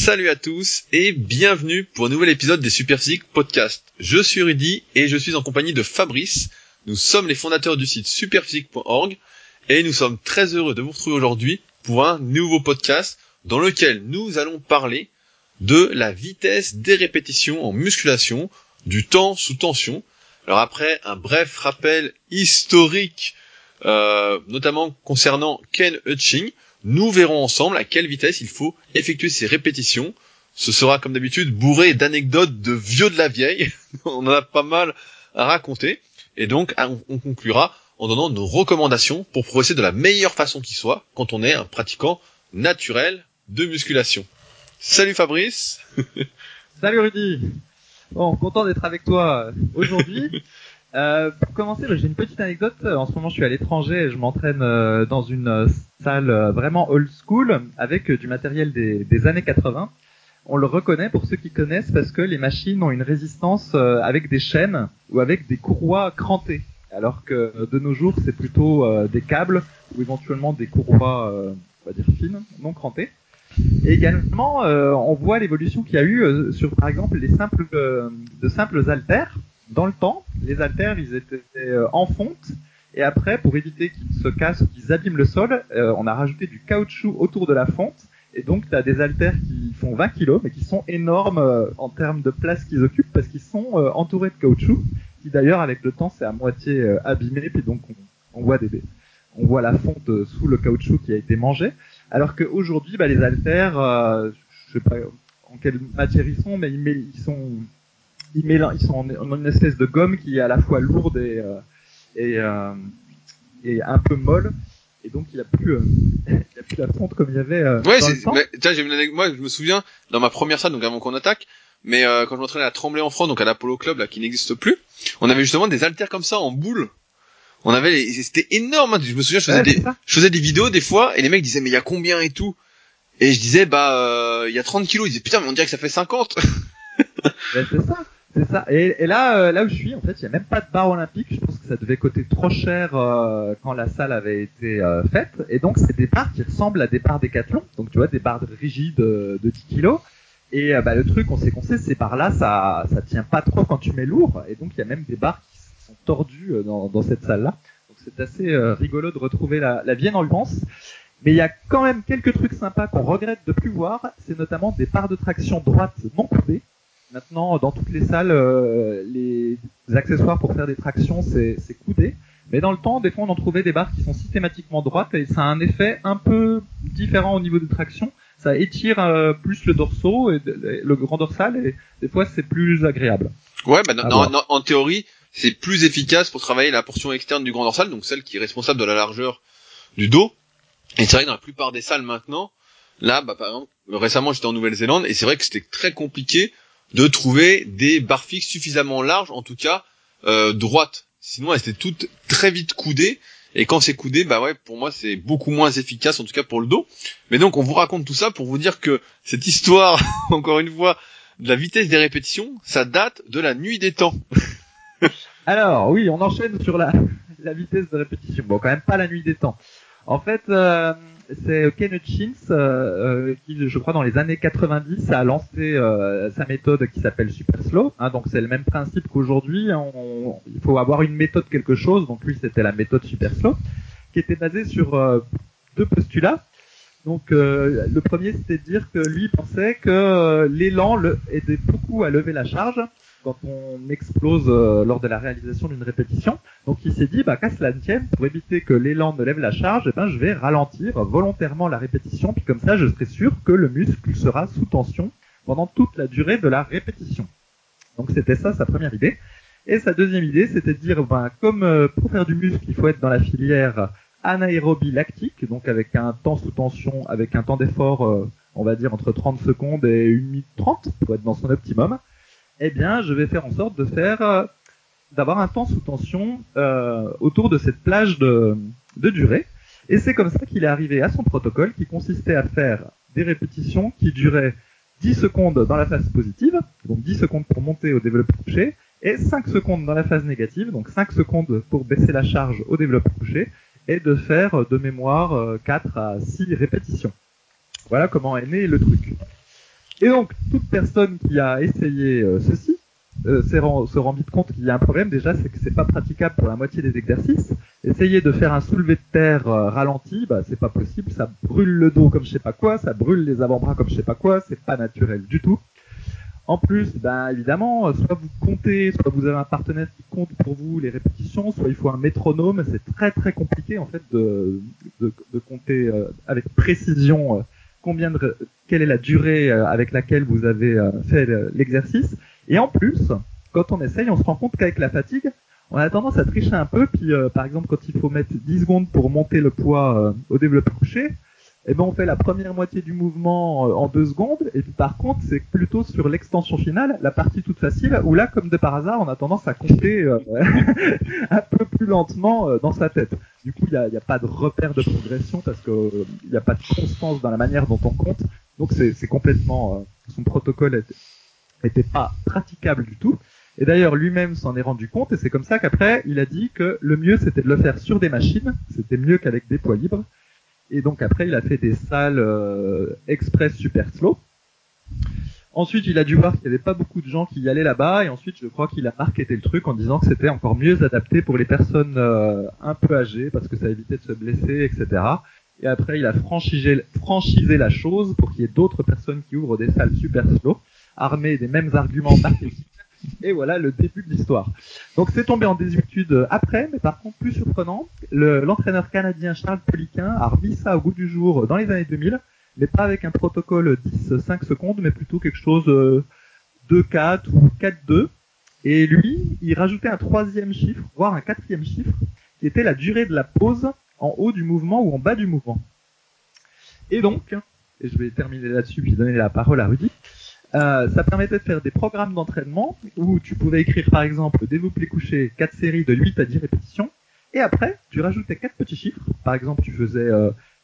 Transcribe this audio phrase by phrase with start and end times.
[0.00, 3.84] Salut à tous et bienvenue pour un nouvel épisode des Superphysique Podcast.
[3.98, 6.48] Je suis Rudy et je suis en compagnie de Fabrice.
[6.86, 9.18] Nous sommes les fondateurs du site superphysique.org
[9.68, 14.02] et nous sommes très heureux de vous retrouver aujourd'hui pour un nouveau podcast dans lequel
[14.06, 15.10] nous allons parler
[15.60, 18.48] de la vitesse des répétitions en musculation,
[18.86, 20.02] du temps sous tension.
[20.46, 23.34] Alors après un bref rappel historique,
[23.84, 26.52] euh, notamment concernant Ken Hutching,
[26.84, 30.14] nous verrons ensemble à quelle vitesse il faut effectuer ces répétitions.
[30.54, 33.72] Ce sera comme d'habitude bourré d'anecdotes de vieux de la vieille.
[34.04, 34.94] on en a pas mal
[35.34, 36.00] à raconter.
[36.36, 36.74] Et donc
[37.08, 41.32] on conclura en donnant nos recommandations pour progresser de la meilleure façon qui soit quand
[41.32, 42.20] on est un pratiquant
[42.52, 44.26] naturel de musculation.
[44.78, 45.80] Salut Fabrice
[46.80, 47.40] Salut Rudy
[48.12, 50.42] Bon, content d'être avec toi aujourd'hui.
[50.94, 52.84] Euh, pour commencer, bah, j'ai une petite anecdote.
[52.84, 55.66] En ce moment, je suis à l'étranger et je m'entraîne euh, dans une euh,
[56.02, 59.88] salle vraiment old school avec du matériel des, des, années 80.
[60.46, 64.28] On le reconnaît pour ceux qui connaissent parce que les machines ont une résistance avec
[64.28, 66.62] des chaînes ou avec des courroies crantées.
[66.90, 69.62] Alors que de nos jours, c'est plutôt des câbles
[69.94, 73.10] ou éventuellement des courroies, on va dire fines, non crantées.
[73.84, 78.48] Et également, on voit l'évolution qu'il y a eu sur, par exemple, les simples, de
[78.48, 79.36] simples haltères
[79.70, 82.52] dans le temps, les haltères, ils étaient euh, en fonte.
[82.92, 86.14] Et après, pour éviter qu'ils se cassent ou qu'ils abîment le sol, euh, on a
[86.14, 88.06] rajouté du caoutchouc autour de la fonte.
[88.34, 91.66] Et donc, tu as des haltères qui font 20 kg, mais qui sont énormes euh,
[91.78, 94.82] en termes de place qu'ils occupent, parce qu'ils sont entourés de caoutchouc,
[95.22, 97.80] qui d'ailleurs, avec le temps, c'est à moitié abîmé, puis donc
[98.32, 98.82] on, voit des,
[99.36, 101.72] on voit la fonte sous le caoutchouc qui a été mangé.
[102.10, 104.96] Alors qu'aujourd'hui, bah, les haltères, je sais pas
[105.52, 107.50] en quelle matière ils sont, mais ils sont
[108.34, 111.38] ils, ils sont en, une espèce de gomme qui est à la fois lourde et,
[111.38, 111.60] euh,
[112.16, 112.74] et, euh,
[113.64, 114.52] et un peu molle.
[115.04, 115.80] Et donc il n'y a plus, euh,
[116.28, 117.62] il a plus la fonte comme il y avait.
[117.62, 118.00] Euh, ouais,
[118.34, 121.14] mais, tiens, j'ai une moi je me souviens dans ma première salle, donc avant qu'on
[121.14, 121.46] attaque,
[121.84, 124.20] mais euh, quand je m'entraînais à Tremblay en France, donc à l'Apollo Club là qui
[124.20, 124.76] n'existe plus,
[125.20, 126.90] on avait justement des haltères comme ça en boule.
[127.64, 128.12] On avait, les...
[128.22, 128.94] c'était énorme.
[128.94, 129.00] Hein.
[129.02, 131.42] Je me souviens, je faisais des, je faisais des vidéos des fois et les mecs
[131.42, 132.56] disaient mais il y a combien et tout?
[133.20, 135.06] Et je disais bah il y a 30 kilos.
[135.06, 136.36] Ils disaient putain mais on dirait que ça fait 50.
[137.24, 137.32] ben,
[137.70, 138.04] c'est ça.
[138.34, 138.64] C'est ça.
[138.70, 140.66] Et, là, euh, là où je suis, en fait, il n'y a même pas de
[140.72, 141.26] barre olympique.
[141.30, 145.02] Je pense que ça devait coûter trop cher euh, quand la salle avait été euh,
[145.04, 145.32] faite.
[145.48, 147.62] Et donc, c'est des barres qui ressemblent à des barres décathlon.
[147.76, 150.00] Donc, tu vois, des barres rigides de 10 kilos.
[150.52, 153.40] Et bah, le truc, on sait qu'on sait, c'est par là, ça, ça tient pas
[153.40, 154.42] trop quand tu mets lourd.
[154.48, 157.56] Et donc, il y a même des barres qui sont tordues dans, dans cette salle-là.
[157.88, 160.26] Donc, c'est assez rigolo de retrouver la, la Vienne en.
[161.22, 164.00] Mais il y a quand même quelques trucs sympas qu'on regrette de plus voir.
[164.26, 166.62] C'est notamment des barres de traction droite non coupées
[167.12, 169.58] Maintenant, dans toutes les salles, euh, les
[169.94, 172.14] accessoires pour faire des tractions, c'est coudé.
[172.52, 175.14] Mais dans le temps, des fois, on en trouvait des barres qui sont systématiquement droites
[175.14, 178.12] et ça a un effet un peu différent au niveau de traction.
[178.38, 182.84] Ça étire euh, plus le dorsaux et le grand dorsal et des fois, c'est plus
[182.84, 183.30] agréable.
[183.66, 183.94] Ouais, bah,
[184.48, 188.22] en théorie, c'est plus efficace pour travailler la portion externe du grand dorsal, donc celle
[188.22, 189.42] qui est responsable de la largeur
[189.96, 190.32] du dos.
[190.98, 192.50] Et c'est vrai que dans la plupart des salles maintenant,
[193.00, 196.52] là, bah, par exemple, récemment, j'étais en Nouvelle-Zélande et c'est vrai que c'était très compliqué
[196.94, 199.84] de trouver des barres fixes suffisamment larges, en tout cas
[200.24, 201.06] euh, droites.
[201.20, 203.20] Sinon, elles étaient toutes très vite coudées.
[203.54, 206.44] Et quand c'est coudé, bah ouais, pour moi, c'est beaucoup moins efficace, en tout cas
[206.44, 206.86] pour le dos.
[207.30, 210.74] Mais donc, on vous raconte tout ça pour vous dire que cette histoire, encore une
[210.74, 210.96] fois,
[211.40, 214.14] de la vitesse des répétitions, ça date de la nuit des temps.
[215.46, 216.92] Alors, oui, on enchaîne sur la,
[217.42, 218.44] la vitesse de répétition.
[218.46, 219.56] Bon, quand même pas la nuit des temps.
[220.06, 220.92] En fait, euh,
[221.44, 226.30] c'est Ken Hutchins euh, euh, qui, je crois, dans les années 90, a lancé euh,
[226.32, 227.92] sa méthode qui s'appelle Super Slow.
[227.98, 229.68] Hein, donc c'est le même principe qu'aujourd'hui.
[230.46, 232.06] il faut avoir une méthode quelque chose.
[232.06, 233.56] Donc lui, c'était la méthode Super Slow,
[234.12, 234.92] qui était basée sur
[235.76, 236.44] deux postulats.
[237.04, 241.00] Donc le premier, c'était de dire que lui pensait que l'élan
[241.30, 242.80] aidait beaucoup à lever la charge
[243.22, 246.38] quand on explose euh, lors de la réalisation d'une répétition.
[246.66, 249.50] Donc il s'est dit, bah, qu'à cela tienne, pour éviter que l'élan ne lève la
[249.50, 253.32] charge, eh ben, je vais ralentir volontairement la répétition, puis comme ça, je serai sûr
[253.44, 255.10] que le muscle sera sous tension
[255.46, 257.26] pendant toute la durée de la répétition.
[257.96, 259.18] Donc c'était ça sa première idée.
[259.66, 262.74] Et sa deuxième idée, c'était de dire, ben, comme euh, pour faire du muscle, il
[262.74, 263.90] faut être dans la filière
[264.22, 268.76] anaérobie lactique, donc avec un temps sous tension, avec un temps d'effort, euh, on va
[268.76, 271.98] dire entre 30 secondes et 1 minute 30 pour être dans son optimum
[272.60, 274.44] eh bien, je vais faire en sorte de faire euh,
[275.12, 278.56] d'avoir un temps sous tension euh, autour de cette plage de,
[278.96, 279.46] durée.
[279.88, 282.84] Et c'est comme ça qu'il est arrivé à son protocole qui consistait à faire
[283.14, 284.54] des répétitions qui duraient
[285.00, 289.16] 10 secondes dans la phase positive, donc 10 secondes pour monter au développé couché, et
[289.16, 293.10] 5 secondes dans la phase négative, donc 5 secondes pour baisser la charge au développé
[293.18, 293.48] couché,
[293.88, 297.12] et de faire de mémoire 4 euh, à 6 répétitions.
[297.88, 299.00] Voilà comment est né le truc.
[300.00, 302.76] Et donc, toute personne qui a essayé euh, ceci
[303.26, 305.10] euh, se rend vite compte qu'il y a un problème.
[305.10, 307.52] Déjà, c'est que c'est pas praticable pour la moitié des exercices.
[307.84, 311.12] Essayer de faire un soulevé de terre euh, ralenti, bah c'est pas possible.
[311.12, 313.96] Ça brûle le dos comme je sais pas quoi, ça brûle les avant-bras comme je
[313.96, 314.40] sais pas quoi.
[314.48, 315.58] C'est pas naturel du tout.
[316.46, 320.54] En plus, ben évidemment, soit vous comptez, soit vous avez un partenaire qui compte pour
[320.54, 322.64] vous les répétitions, soit il faut un métronome.
[322.68, 324.60] C'est très très compliqué en fait de,
[325.00, 327.44] de, de compter euh, avec précision
[327.82, 328.12] combien
[328.68, 330.78] quelle est la durée avec laquelle vous avez
[331.08, 332.16] fait l'exercice.
[332.48, 333.12] Et en plus,
[333.52, 335.30] quand on essaye, on se rend compte qu'avec la fatigue,
[335.70, 336.86] on a tendance à tricher un peu.
[336.86, 340.12] Puis, euh, par exemple, quand il faut mettre 10 secondes pour monter le poids euh,
[340.28, 341.12] au développé couché,
[341.66, 344.50] eh ben, on fait la première moitié du mouvement euh, en 2 secondes.
[344.54, 348.26] Et puis, par contre, c'est plutôt sur l'extension finale, la partie toute facile, où là,
[348.26, 350.04] comme de par hasard, on a tendance à compter
[351.30, 353.14] un peu plus lentement dans sa tête.
[353.44, 356.40] Du coup, il n'y a, a, pas de repère de progression parce qu'il n'y a
[356.40, 358.22] pas de constance dans la manière dont on compte.
[358.58, 359.86] Donc, c'est complètement...
[360.14, 360.84] son protocole
[361.62, 363.18] n'était pas praticable du tout.
[363.58, 366.50] Et d'ailleurs, lui-même s'en est rendu compte, et c'est comme ça qu'après, il a dit
[366.54, 369.76] que le mieux, c'était de le faire sur des machines, c'était mieux qu'avec des poids
[369.76, 370.04] libres.
[370.70, 374.18] Et donc après, il a fait des salles euh, express super slow.
[375.52, 377.64] Ensuite, il a dû voir qu'il n'y avait pas beaucoup de gens qui y allaient
[377.64, 380.54] là-bas, et ensuite, je crois qu'il a marketé le truc en disant que c'était encore
[380.54, 384.12] mieux adapté pour les personnes euh, un peu âgées, parce que ça évitait de se
[384.12, 385.02] blesser, etc.
[385.60, 389.36] Et après, il a franchisé, franchisé la chose pour qu'il y ait d'autres personnes qui
[389.36, 390.60] ouvrent des salles super slow
[390.96, 392.64] armé des mêmes arguments marketing.
[393.22, 394.50] Et voilà le début de l'histoire.
[394.96, 400.06] Donc c'est tombé en désuétude après, mais par contre plus surprenant, l'entraîneur canadien Charles Poliquin
[400.06, 402.20] a remis ça au goût du jour dans les années 2000,
[402.56, 405.66] mais pas avec un protocole 10-5 secondes, mais plutôt quelque chose
[406.70, 408.08] 2-4 ou 4-2.
[408.64, 411.94] Et lui, il rajoutait un troisième chiffre, voire un quatrième chiffre,
[412.38, 415.26] qui était la durée de la pause en haut du mouvement ou en bas du
[415.26, 415.62] mouvement.
[416.90, 417.34] Et donc,
[417.80, 419.90] et je vais terminer là-dessus puis donner la parole à Rudy,
[420.54, 424.86] euh, ça permettait de faire des programmes d'entraînement où tu pouvais écrire par exemple développer
[424.86, 426.90] coucher 4 séries de 8 à 10 répétitions
[427.32, 429.00] et après tu rajoutais 4 petits chiffres.
[429.24, 430.08] Par exemple tu faisais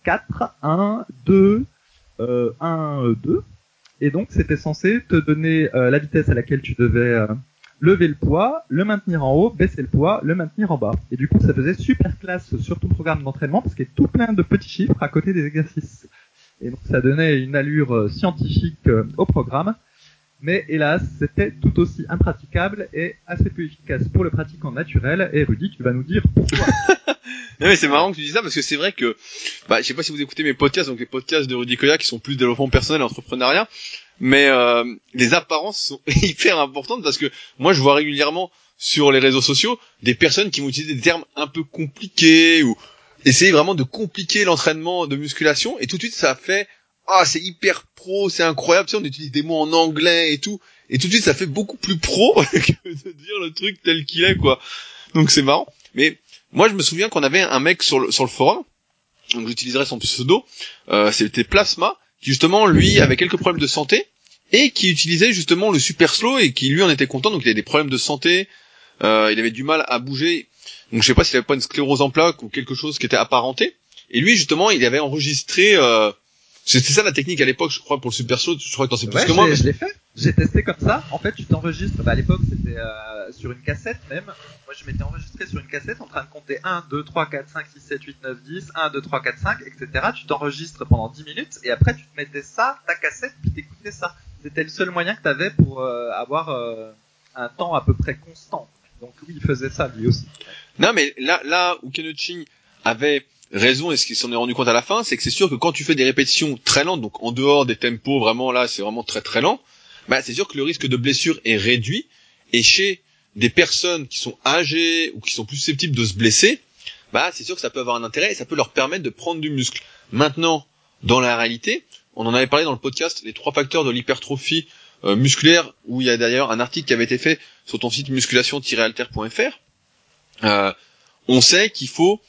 [0.05, 1.65] 4, 1, 2,
[2.19, 3.45] 1, 2
[4.01, 7.27] et donc c'était censé te donner euh, la vitesse à laquelle tu devais euh,
[7.81, 10.93] lever le poids, le maintenir en haut, baisser le poids, le maintenir en bas.
[11.11, 13.95] Et du coup ça faisait super classe sur ton programme d'entraînement parce qu'il y avait
[13.95, 16.09] tout plein de petits chiffres à côté des exercices.
[16.61, 19.75] Et donc ça donnait une allure euh, scientifique euh, au programme.
[20.41, 25.31] Mais hélas, c'était tout aussi impraticable et assez peu efficace pour le pratiquant naturel.
[25.33, 26.67] Et Rudy, tu vas nous dire pourquoi.
[27.61, 29.17] non mais c'est marrant que tu dis ça parce que c'est vrai que,
[29.69, 31.97] bah, je sais pas si vous écoutez mes podcasts, donc les podcasts de Rudy Koya
[31.97, 33.67] qui sont plus développement personnel et entrepreneuriat,
[34.21, 39.21] mais euh, les apparences sont hyper importantes parce que moi je vois régulièrement sur les
[39.21, 42.77] réseaux sociaux des personnes qui vont utiliser des termes un peu compliqués ou
[43.27, 46.69] essayer vraiment de compliquer l'entraînement de musculation et tout de suite ça fait
[47.09, 50.39] ah c'est hyper pro, c'est incroyable, tu sais on utilise des mots en anglais et
[50.39, 53.83] tout et tout de suite ça fait beaucoup plus pro que de dire le truc
[53.83, 54.61] tel qu'il est quoi.
[55.15, 55.67] Donc c'est marrant.
[55.95, 56.19] Mais
[56.53, 58.63] moi je me souviens qu'on avait un mec sur le, sur le forum,
[59.35, 60.45] donc j'utiliserai son pseudo,
[60.89, 64.07] euh, c'était Plasma, qui justement lui avait quelques problèmes de santé
[64.53, 67.49] et qui utilisait justement le super slow et qui lui en était content donc il
[67.49, 68.49] avait des problèmes de santé,
[69.03, 70.49] euh, il avait du mal à bouger
[70.93, 73.07] donc je sais pas s'il avait pas une sclérose en plaques ou quelque chose qui
[73.07, 73.77] était apparenté.
[74.11, 75.75] Et lui justement, il avait enregistré.
[75.75, 76.13] Euh...
[76.65, 78.57] C'était ça la technique à l'époque, je crois, pour le Super Show.
[78.59, 79.53] Je crois que t'en sais plus que moi.
[79.55, 79.95] Je l'ai fait.
[80.17, 81.05] J'ai testé comme ça.
[81.13, 82.03] En fait, tu t'enregistres.
[82.03, 84.25] Bah, à l'époque, c'était euh, sur une cassette même.
[84.25, 87.49] Moi, je m'étais enregistré sur une cassette en train de compter 1, 2, 3, 4,
[87.49, 90.07] 5, 6, 7, 8, 9, 10, 1, 2, 3, 4, 5, etc.
[90.17, 93.93] Tu t'enregistres pendant 10 minutes et après, tu te mettais ça, ta cassette, puis t'écoutais
[93.93, 94.17] ça.
[94.43, 96.91] C'était le seul moyen que t'avais pour euh, avoir euh,
[97.37, 98.69] un temps à peu près constant.
[99.01, 100.25] Donc oui, il faisait ça lui aussi.
[100.79, 102.45] Non, mais là, là où Ching
[102.85, 105.31] avait raison et ce qu'il s'en est rendu compte à la fin, c'est que c'est
[105.31, 108.53] sûr que quand tu fais des répétitions très lentes, donc en dehors des tempos, vraiment
[108.53, 109.61] là, c'est vraiment très très lent,
[110.09, 112.07] bah c'est sûr que le risque de blessure est réduit.
[112.53, 113.03] Et chez
[113.35, 116.61] des personnes qui sont âgées ou qui sont plus susceptibles de se blesser,
[117.13, 119.11] bah c'est sûr que ça peut avoir un intérêt et ça peut leur permettre de
[119.11, 119.83] prendre du muscle.
[120.13, 120.67] Maintenant,
[121.03, 121.85] dans la réalité,
[122.15, 124.67] on en avait parlé dans le podcast, les trois facteurs de l'hypertrophie
[125.07, 127.91] euh, musculaire, où il y a d'ailleurs un article qui avait été fait sur ton
[127.91, 129.59] site musculation-alter.fr.
[130.45, 130.73] Euh,
[131.29, 132.21] on sait qu'il faut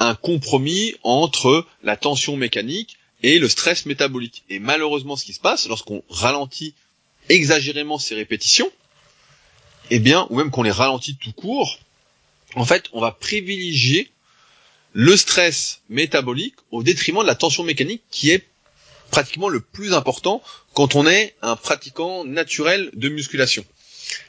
[0.00, 4.44] un compromis entre la tension mécanique et le stress métabolique.
[4.50, 6.74] Et malheureusement, ce qui se passe lorsqu'on ralentit
[7.28, 8.70] exagérément ces répétitions,
[9.90, 11.78] eh bien, ou même qu'on les ralentit tout court,
[12.54, 14.10] en fait, on va privilégier
[14.92, 18.46] le stress métabolique au détriment de la tension mécanique qui est
[19.10, 20.42] pratiquement le plus important
[20.72, 23.64] quand on est un pratiquant naturel de musculation.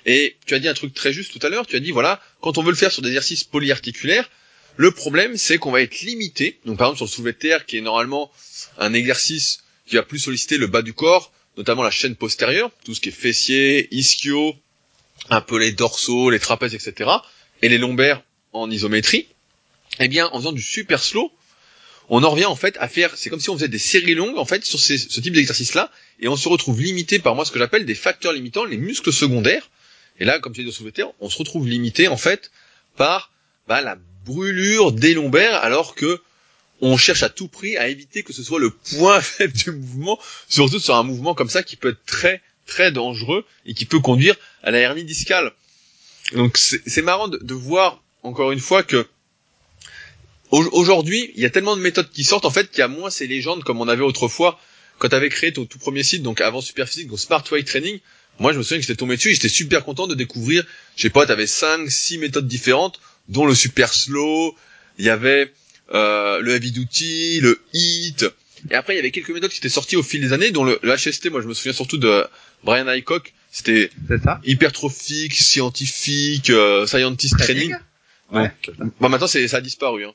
[0.06, 2.22] Et tu as dit un truc très juste tout à l'heure, tu as dit voilà,
[2.42, 4.30] quand on veut le faire sur des exercices polyarticulaires,
[4.78, 6.60] le problème c'est qu'on va être limité.
[6.66, 8.32] Donc par exemple sur le soulevé de terre qui est normalement
[8.78, 12.96] un exercice qui va plus solliciter le bas du corps, notamment la chaîne postérieure, tout
[12.96, 14.56] ce qui est fessier, ischio,
[15.30, 17.10] un peu les dorsaux, les trapèzes, etc.,
[17.62, 18.22] et les lombaires
[18.54, 19.28] en isométrie,
[20.00, 21.32] eh bien, en faisant du super slow,
[22.10, 24.38] on en revient en fait à faire, c'est comme si on faisait des séries longues
[24.38, 27.60] en fait sur ce type d'exercice-là, et on se retrouve limité par moi ce que
[27.60, 29.70] j'appelle des facteurs limitants, les muscles secondaires.
[30.20, 32.52] Et là, comme tu dis terre, on se retrouve limité en fait
[32.96, 33.32] par
[33.68, 36.22] bah, la brûlure des lombaires, alors que
[36.82, 40.20] on cherche à tout prix à éviter que ce soit le point faible du mouvement,
[40.48, 44.00] surtout sur un mouvement comme ça qui peut être très très dangereux et qui peut
[44.00, 45.52] conduire à la hernie discale.
[46.34, 49.08] Donc c'est marrant de, de, voir encore une fois que
[50.56, 53.10] aujourd'hui il y a tellement de méthodes qui sortent en fait qu'il y a moins
[53.10, 54.60] ces légendes comme on avait autrefois
[55.00, 58.00] quand tu avais créé ton tout premier site donc avant Superphysique donc Smart Weight Training.
[58.40, 61.04] Moi je me souviens que j'étais tombé dessus et j'étais super content de découvrir, je
[61.04, 64.56] sais pas, tu avais 5 6 méthodes différentes dont le super slow,
[64.98, 65.52] il y avait
[65.94, 68.26] euh, le heavy duty, le heat.
[68.72, 70.64] Et après, il y avait quelques méthodes qui étaient sorties au fil des années, dont
[70.64, 72.26] le, HST, moi je me souviens surtout de
[72.64, 73.92] Brian Aycock, c'était
[74.44, 77.76] hypertrophique, scientifique, euh, scientist training.
[78.32, 78.52] Ouais.
[79.00, 80.06] Bon, maintenant c'est ça a disparu.
[80.06, 80.14] Hein.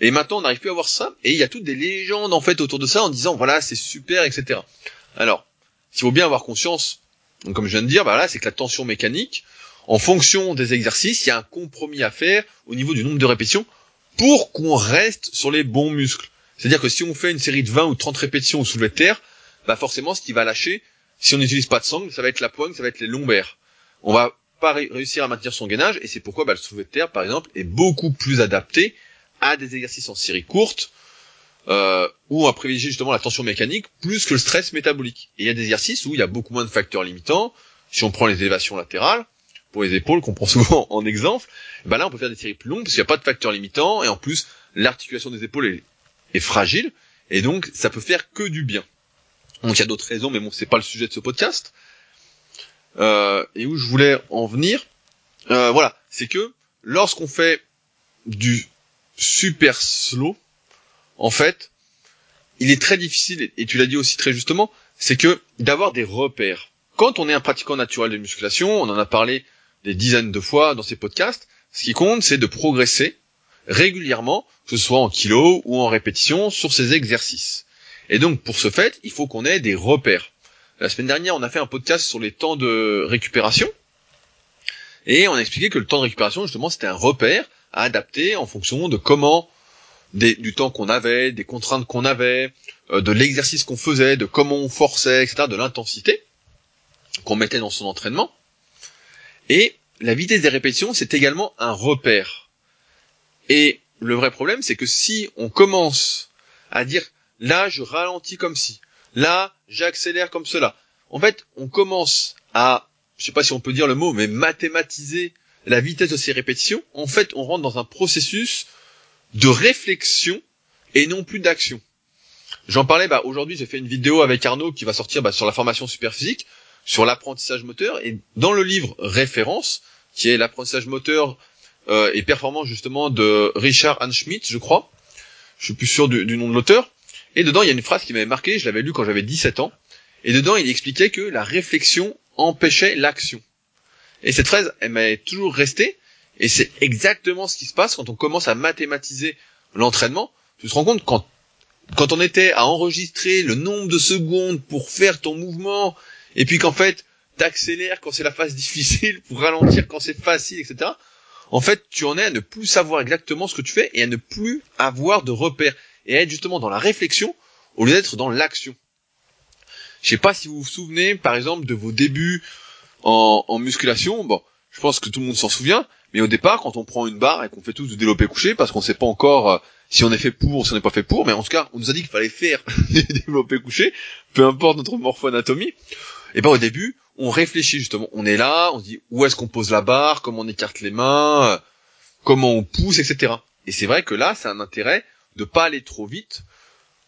[0.00, 2.32] Et maintenant on n'arrive plus à voir ça, et il y a toutes des légendes
[2.32, 4.60] en fait autour de ça en disant voilà c'est super, etc.
[5.16, 5.44] Alors,
[5.94, 7.00] il faut bien avoir conscience,
[7.44, 9.44] donc, comme je viens de dire, bah c'est que la tension mécanique,
[9.86, 13.18] en fonction des exercices, il y a un compromis à faire au niveau du nombre
[13.18, 13.64] de répétitions
[14.16, 16.28] pour qu'on reste sur les bons muscles.
[16.56, 18.94] C'est-à-dire que si on fait une série de 20 ou 30 répétitions au soulevé de
[18.94, 19.22] terre,
[19.66, 20.82] bah forcément ce qui va lâcher,
[21.20, 23.06] si on n'utilise pas de sangle, ça va être la poigne, ça va être les
[23.06, 23.56] lombaires.
[24.02, 26.90] On va pas réussir à maintenir son gainage et c'est pourquoi bah, le soulevé de
[26.90, 28.96] terre par exemple est beaucoup plus adapté
[29.40, 30.90] à des exercices en série courte
[31.68, 35.30] euh, où on va privilégier justement la tension mécanique plus que le stress métabolique.
[35.38, 37.52] Et il y a des exercices où il y a beaucoup moins de facteurs limitants.
[37.90, 39.24] Si on prend les élévations latérales,
[39.72, 41.46] pour les épaules qu'on prend souvent en exemple,
[41.84, 43.24] ben là on peut faire des séries plus longues parce qu'il n'y a pas de
[43.24, 45.80] facteur limitant et en plus l'articulation des épaules
[46.34, 46.92] est, fragile
[47.30, 48.84] et donc ça peut faire que du bien.
[49.62, 51.74] Donc il y a d'autres raisons, mais bon c'est pas le sujet de ce podcast.
[52.98, 54.84] Euh, et où je voulais en venir,
[55.50, 56.52] euh, voilà, c'est que
[56.82, 57.60] lorsqu'on fait
[58.26, 58.66] du
[59.18, 60.36] super slow,
[61.18, 61.70] en fait,
[62.60, 66.04] il est très difficile, et tu l'as dit aussi très justement, c'est que d'avoir des
[66.04, 66.70] repères.
[66.96, 69.44] Quand on est un pratiquant naturel de musculation, on en a parlé
[69.84, 71.48] des dizaines de fois dans ces podcasts.
[71.72, 73.16] Ce qui compte, c'est de progresser
[73.66, 77.66] régulièrement, que ce soit en kilos ou en répétition, sur ces exercices.
[78.08, 80.32] Et donc, pour ce fait, il faut qu'on ait des repères.
[80.80, 83.70] La semaine dernière, on a fait un podcast sur les temps de récupération.
[85.06, 88.36] Et on a expliqué que le temps de récupération, justement, c'était un repère à adapter
[88.36, 89.48] en fonction de comment,
[90.14, 92.52] du temps qu'on avait, des contraintes qu'on avait,
[92.90, 96.22] euh, de l'exercice qu'on faisait, de comment on forçait, etc., de l'intensité
[97.24, 98.32] qu'on mettait dans son entraînement.
[99.48, 102.48] Et la vitesse des répétitions, c'est également un repère.
[103.48, 106.30] Et le vrai problème, c'est que si on commence
[106.70, 107.02] à dire
[107.40, 108.80] là, je ralentis comme ci,
[109.14, 110.76] là, j'accélère comme cela,
[111.10, 114.26] en fait, on commence à, je sais pas si on peut dire le mot, mais
[114.26, 115.32] mathématiser
[115.68, 116.82] la vitesse de ces répétitions.
[116.94, 118.66] En fait, on rentre dans un processus
[119.34, 120.40] de réflexion
[120.94, 121.80] et non plus d'action.
[122.66, 125.46] J'en parlais, bah, aujourd'hui, j'ai fait une vidéo avec Arnaud qui va sortir bah, sur
[125.46, 126.46] la formation super physique
[126.84, 129.82] sur l'apprentissage moteur et dans le livre référence
[130.14, 131.36] qui est l'apprentissage moteur
[131.88, 134.90] euh, et performance justement de Richard Schmidt, je crois.
[135.58, 136.90] Je suis plus sûr du, nom de l'auteur.
[137.36, 139.22] Et dedans, il y a une phrase qui m'avait marqué, je l'avais lu quand j'avais
[139.22, 139.70] 17 ans.
[140.24, 143.42] Et dedans, il expliquait que la réflexion empêchait l'action.
[144.22, 145.96] Et cette phrase, elle m'est toujours restée.
[146.40, 149.36] Et c'est exactement ce qui se passe quand on commence à mathématiser
[149.74, 150.30] l'entraînement.
[150.58, 151.26] Tu te rends compte quand,
[151.96, 155.96] quand on était à enregistrer le nombre de secondes pour faire ton mouvement
[156.36, 157.04] et puis qu'en fait,
[157.36, 160.92] t'accélères quand c'est la phase difficile pour ralentir quand c'est facile, etc.
[161.50, 164.02] En fait, tu en es à ne plus savoir exactement ce que tu fais et
[164.02, 165.74] à ne plus avoir de repères
[166.06, 167.34] et à être justement dans la réflexion
[167.76, 168.76] au lieu d'être dans l'action.
[170.02, 172.42] Je sais pas si vous vous souvenez, par exemple, de vos débuts
[173.02, 174.24] en, en musculation.
[174.24, 177.06] Bon, je pense que tout le monde s'en souvient, mais au départ, quand on prend
[177.06, 179.58] une barre et qu'on fait tous du développé couché, parce qu'on sait pas encore euh,
[179.90, 181.48] si on est fait pour ou si on n'est pas fait pour, mais en tout
[181.48, 183.92] cas, on nous a dit qu'il fallait faire du développé couché,
[184.34, 185.74] peu importe notre morpho-anatomie,
[186.34, 188.08] et ben au début, on réfléchit justement.
[188.12, 190.80] On est là, on se dit où est-ce qu'on pose la barre, comment on écarte
[190.80, 191.58] les mains, euh,
[192.24, 193.34] comment on pousse, etc.
[193.66, 195.04] Et c'est vrai que là, c'est un intérêt
[195.36, 196.42] de pas aller trop vite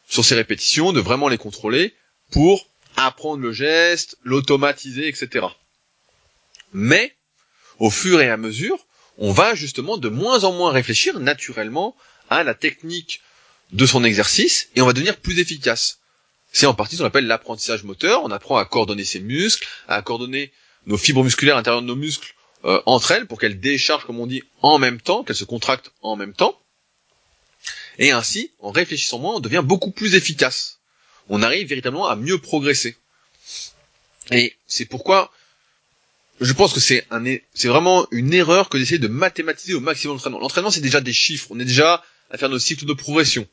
[0.09, 1.95] sur ces répétitions, de vraiment les contrôler
[2.31, 2.67] pour
[2.97, 5.47] apprendre le geste, l'automatiser, etc.
[6.73, 7.17] Mais
[7.79, 8.87] au fur et à mesure,
[9.19, 11.97] on va justement de moins en moins réfléchir naturellement
[12.29, 13.21] à la technique
[13.73, 15.99] de son exercice et on va devenir plus efficace.
[16.53, 18.23] C'est en partie ce qu'on appelle l'apprentissage moteur.
[18.25, 20.53] On apprend à coordonner ses muscles, à coordonner
[20.87, 22.35] nos fibres musculaires à l'intérieur de nos muscles
[22.65, 25.93] euh, entre elles pour qu'elles déchargent, comme on dit, en même temps, qu'elles se contractent
[26.03, 26.61] en même temps.
[27.99, 30.81] Et ainsi, en réfléchissant moins, on devient beaucoup plus efficace.
[31.29, 32.97] On arrive véritablement à mieux progresser.
[34.31, 35.31] Et c'est pourquoi
[36.41, 37.07] je pense que c'est
[37.69, 40.39] vraiment une erreur que d'essayer de mathématiser au maximum l'entraînement.
[40.39, 41.49] L'entraînement, c'est déjà des chiffres.
[41.51, 43.47] On est déjà à faire nos cycles de progression,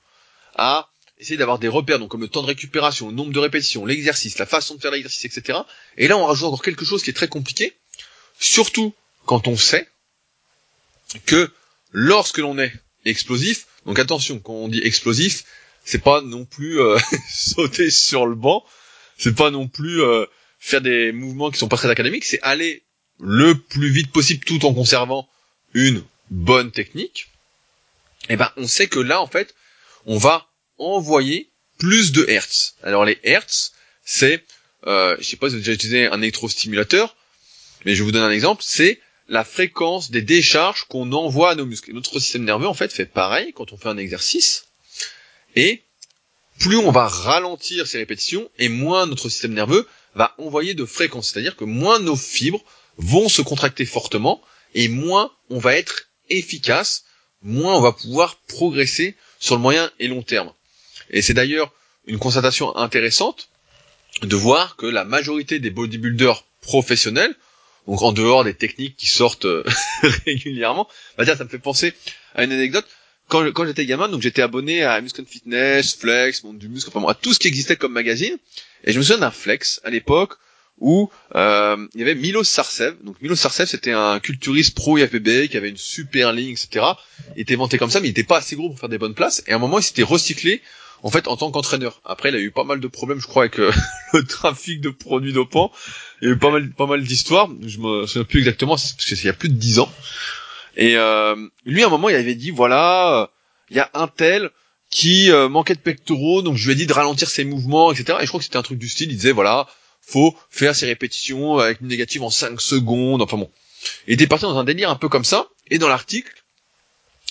[0.56, 0.90] à
[1.20, 4.38] essayer d'avoir des repères, donc comme le temps de récupération, le nombre de répétitions, l'exercice,
[4.38, 5.60] la façon de faire l'exercice, etc.
[5.98, 7.76] Et là, on rajoute encore quelque chose qui est très compliqué,
[8.40, 8.94] surtout
[9.26, 9.90] quand on sait
[11.26, 11.52] que
[11.92, 12.72] lorsque l'on est
[13.06, 15.44] explosif, donc attention, quand on dit explosif,
[15.84, 16.98] c'est pas non plus euh,
[17.34, 18.64] sauter sur le banc,
[19.18, 20.26] c'est pas non plus euh,
[20.60, 22.84] faire des mouvements qui sont pas très académiques, c'est aller
[23.20, 25.28] le plus vite possible tout en conservant
[25.74, 27.28] une bonne technique.
[28.30, 29.56] Et eh ben on sait que là en fait,
[30.06, 32.76] on va envoyer plus de hertz.
[32.84, 33.74] Alors les hertz,
[34.04, 34.44] c'est
[34.86, 37.16] euh, je sais pas si vous avez déjà utilisé un électrostimulateur,
[37.86, 39.00] mais je vous donne un exemple, c'est
[39.30, 41.94] la fréquence des décharges qu'on envoie à nos muscles.
[41.94, 44.68] notre système nerveux en fait fait pareil quand on fait un exercice.
[45.56, 45.84] Et
[46.60, 49.88] plus on va ralentir ces répétitions et moins notre système nerveux
[50.18, 51.30] va envoyer de fréquences.
[51.30, 52.64] C'est-à-dire que moins nos fibres
[52.98, 54.42] vont se contracter fortement
[54.74, 57.06] et moins on va être efficace,
[57.42, 60.52] moins on va pouvoir progresser sur le moyen et long terme.
[61.10, 61.72] Et c'est d'ailleurs
[62.06, 63.50] une constatation intéressante
[64.24, 67.36] de voir que la majorité des bodybuilders professionnels,
[67.88, 69.64] donc en dehors des techniques qui sortent euh,
[70.26, 71.94] régulièrement, bah tiens, ça me fait penser
[72.36, 72.86] à une anecdote.
[73.30, 77.14] Quand, j'étais gamin, donc j'étais abonné à Muscle Fitness, Flex, Monde du Muscle, enfin à
[77.14, 78.38] tout ce qui existait comme magazine.
[78.84, 80.34] Et je me souviens d'un Flex à l'époque
[80.80, 82.96] où euh, il y avait Milos Sarcev.
[83.04, 86.86] Donc Milos Sarcev, c'était un culturiste pro IFBB qui avait une super ligne, etc.
[87.36, 89.16] Il était vanté comme ça, mais il était pas assez gros pour faire des bonnes
[89.16, 89.44] places.
[89.48, 90.62] Et à un moment, il s'était recyclé
[91.04, 92.02] en fait en tant qu'entraîneur.
[92.06, 93.72] Après, il a eu pas mal de problèmes, je crois, avec euh,
[94.14, 95.72] le trafic de produits dopants.
[96.22, 97.50] Il y a eu pas mal, pas mal d'histoires.
[97.66, 99.92] Je me souviens plus exactement, parce que c'est il y a plus de dix ans.
[100.76, 103.32] Et euh, lui, à un moment, il avait dit, voilà,
[103.70, 104.52] il y a un tel
[104.90, 108.20] qui euh, manquait de pectoraux, donc je lui ai dit de ralentir ses mouvements, etc.
[108.20, 109.68] Et je crois que c'était un truc du style, il disait, voilà,
[110.02, 113.52] faut faire ses répétitions avec une négative en 5 secondes, enfin bon.
[114.08, 116.44] Il était parti dans un délire un peu comme ça, et dans l'article,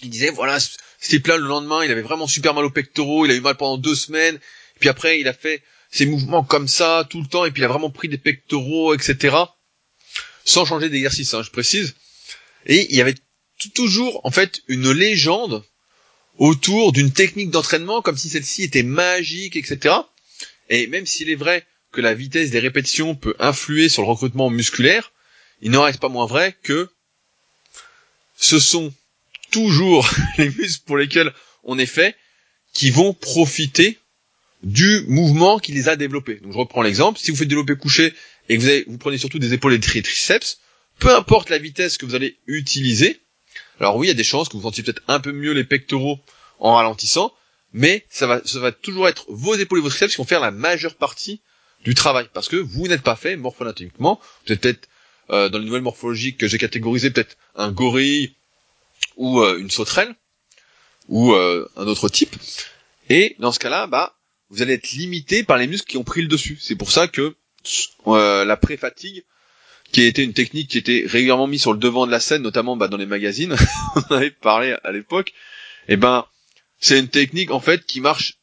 [0.02, 0.58] il disait, voilà,
[1.00, 3.56] c'était plein le lendemain, il avait vraiment super mal aux pectoraux, il a eu mal
[3.56, 4.38] pendant deux semaines,
[4.78, 7.64] puis après il a fait ses mouvements comme ça tout le temps, et puis il
[7.64, 9.36] a vraiment pris des pectoraux, etc.
[10.44, 11.94] Sans changer d'exercice, hein, je précise.
[12.66, 13.14] Et il y avait
[13.74, 15.64] toujours, en fait, une légende
[16.38, 19.94] autour d'une technique d'entraînement comme si celle-ci était magique, etc.
[20.68, 24.50] Et même s'il est vrai que la vitesse des répétitions peut influer sur le recrutement
[24.50, 25.12] musculaire,
[25.62, 26.88] il n'en reste pas moins vrai que
[28.36, 28.92] ce sont
[29.50, 31.32] toujours les muscles pour lesquels
[31.64, 32.14] on est fait
[32.72, 33.98] qui vont profiter
[34.62, 36.36] du mouvement qui les a développés.
[36.36, 38.12] Donc je reprends l'exemple, si vous faites développer couché
[38.48, 40.58] et que vous, vous prenez surtout des épaules et des triceps,
[40.98, 43.20] peu importe la vitesse que vous allez utiliser,
[43.80, 45.64] alors oui, il y a des chances que vous sentiez peut-être un peu mieux les
[45.64, 46.18] pectoraux
[46.58, 47.32] en ralentissant,
[47.72, 50.94] mais ça va, toujours être vos épaules et vos triceps qui vont faire la majeure
[50.94, 51.42] partie
[51.84, 54.20] du travail, parce que vous n'êtes pas fait morpho-anatomiquement.
[54.46, 54.88] Vous êtes peut-être
[55.30, 58.34] euh, dans les nouvelles morphologiques que j'ai catégorisées, peut-être un gorille
[59.16, 60.14] ou euh, une sauterelle
[61.08, 62.34] ou euh, un autre type.
[63.10, 64.16] Et dans ce cas-là, bah,
[64.50, 66.58] vous allez être limité par les muscles qui ont pris le dessus.
[66.60, 67.36] C'est pour ça que
[68.06, 69.24] la pré-fatigue
[69.92, 72.76] qui été une technique qui était régulièrement mise sur le devant de la scène, notamment
[72.76, 73.56] bah, dans les magazines,
[73.96, 75.30] on avait parlé à l'époque,
[75.88, 76.26] et eh ben
[76.78, 78.38] c'est une technique en fait qui marche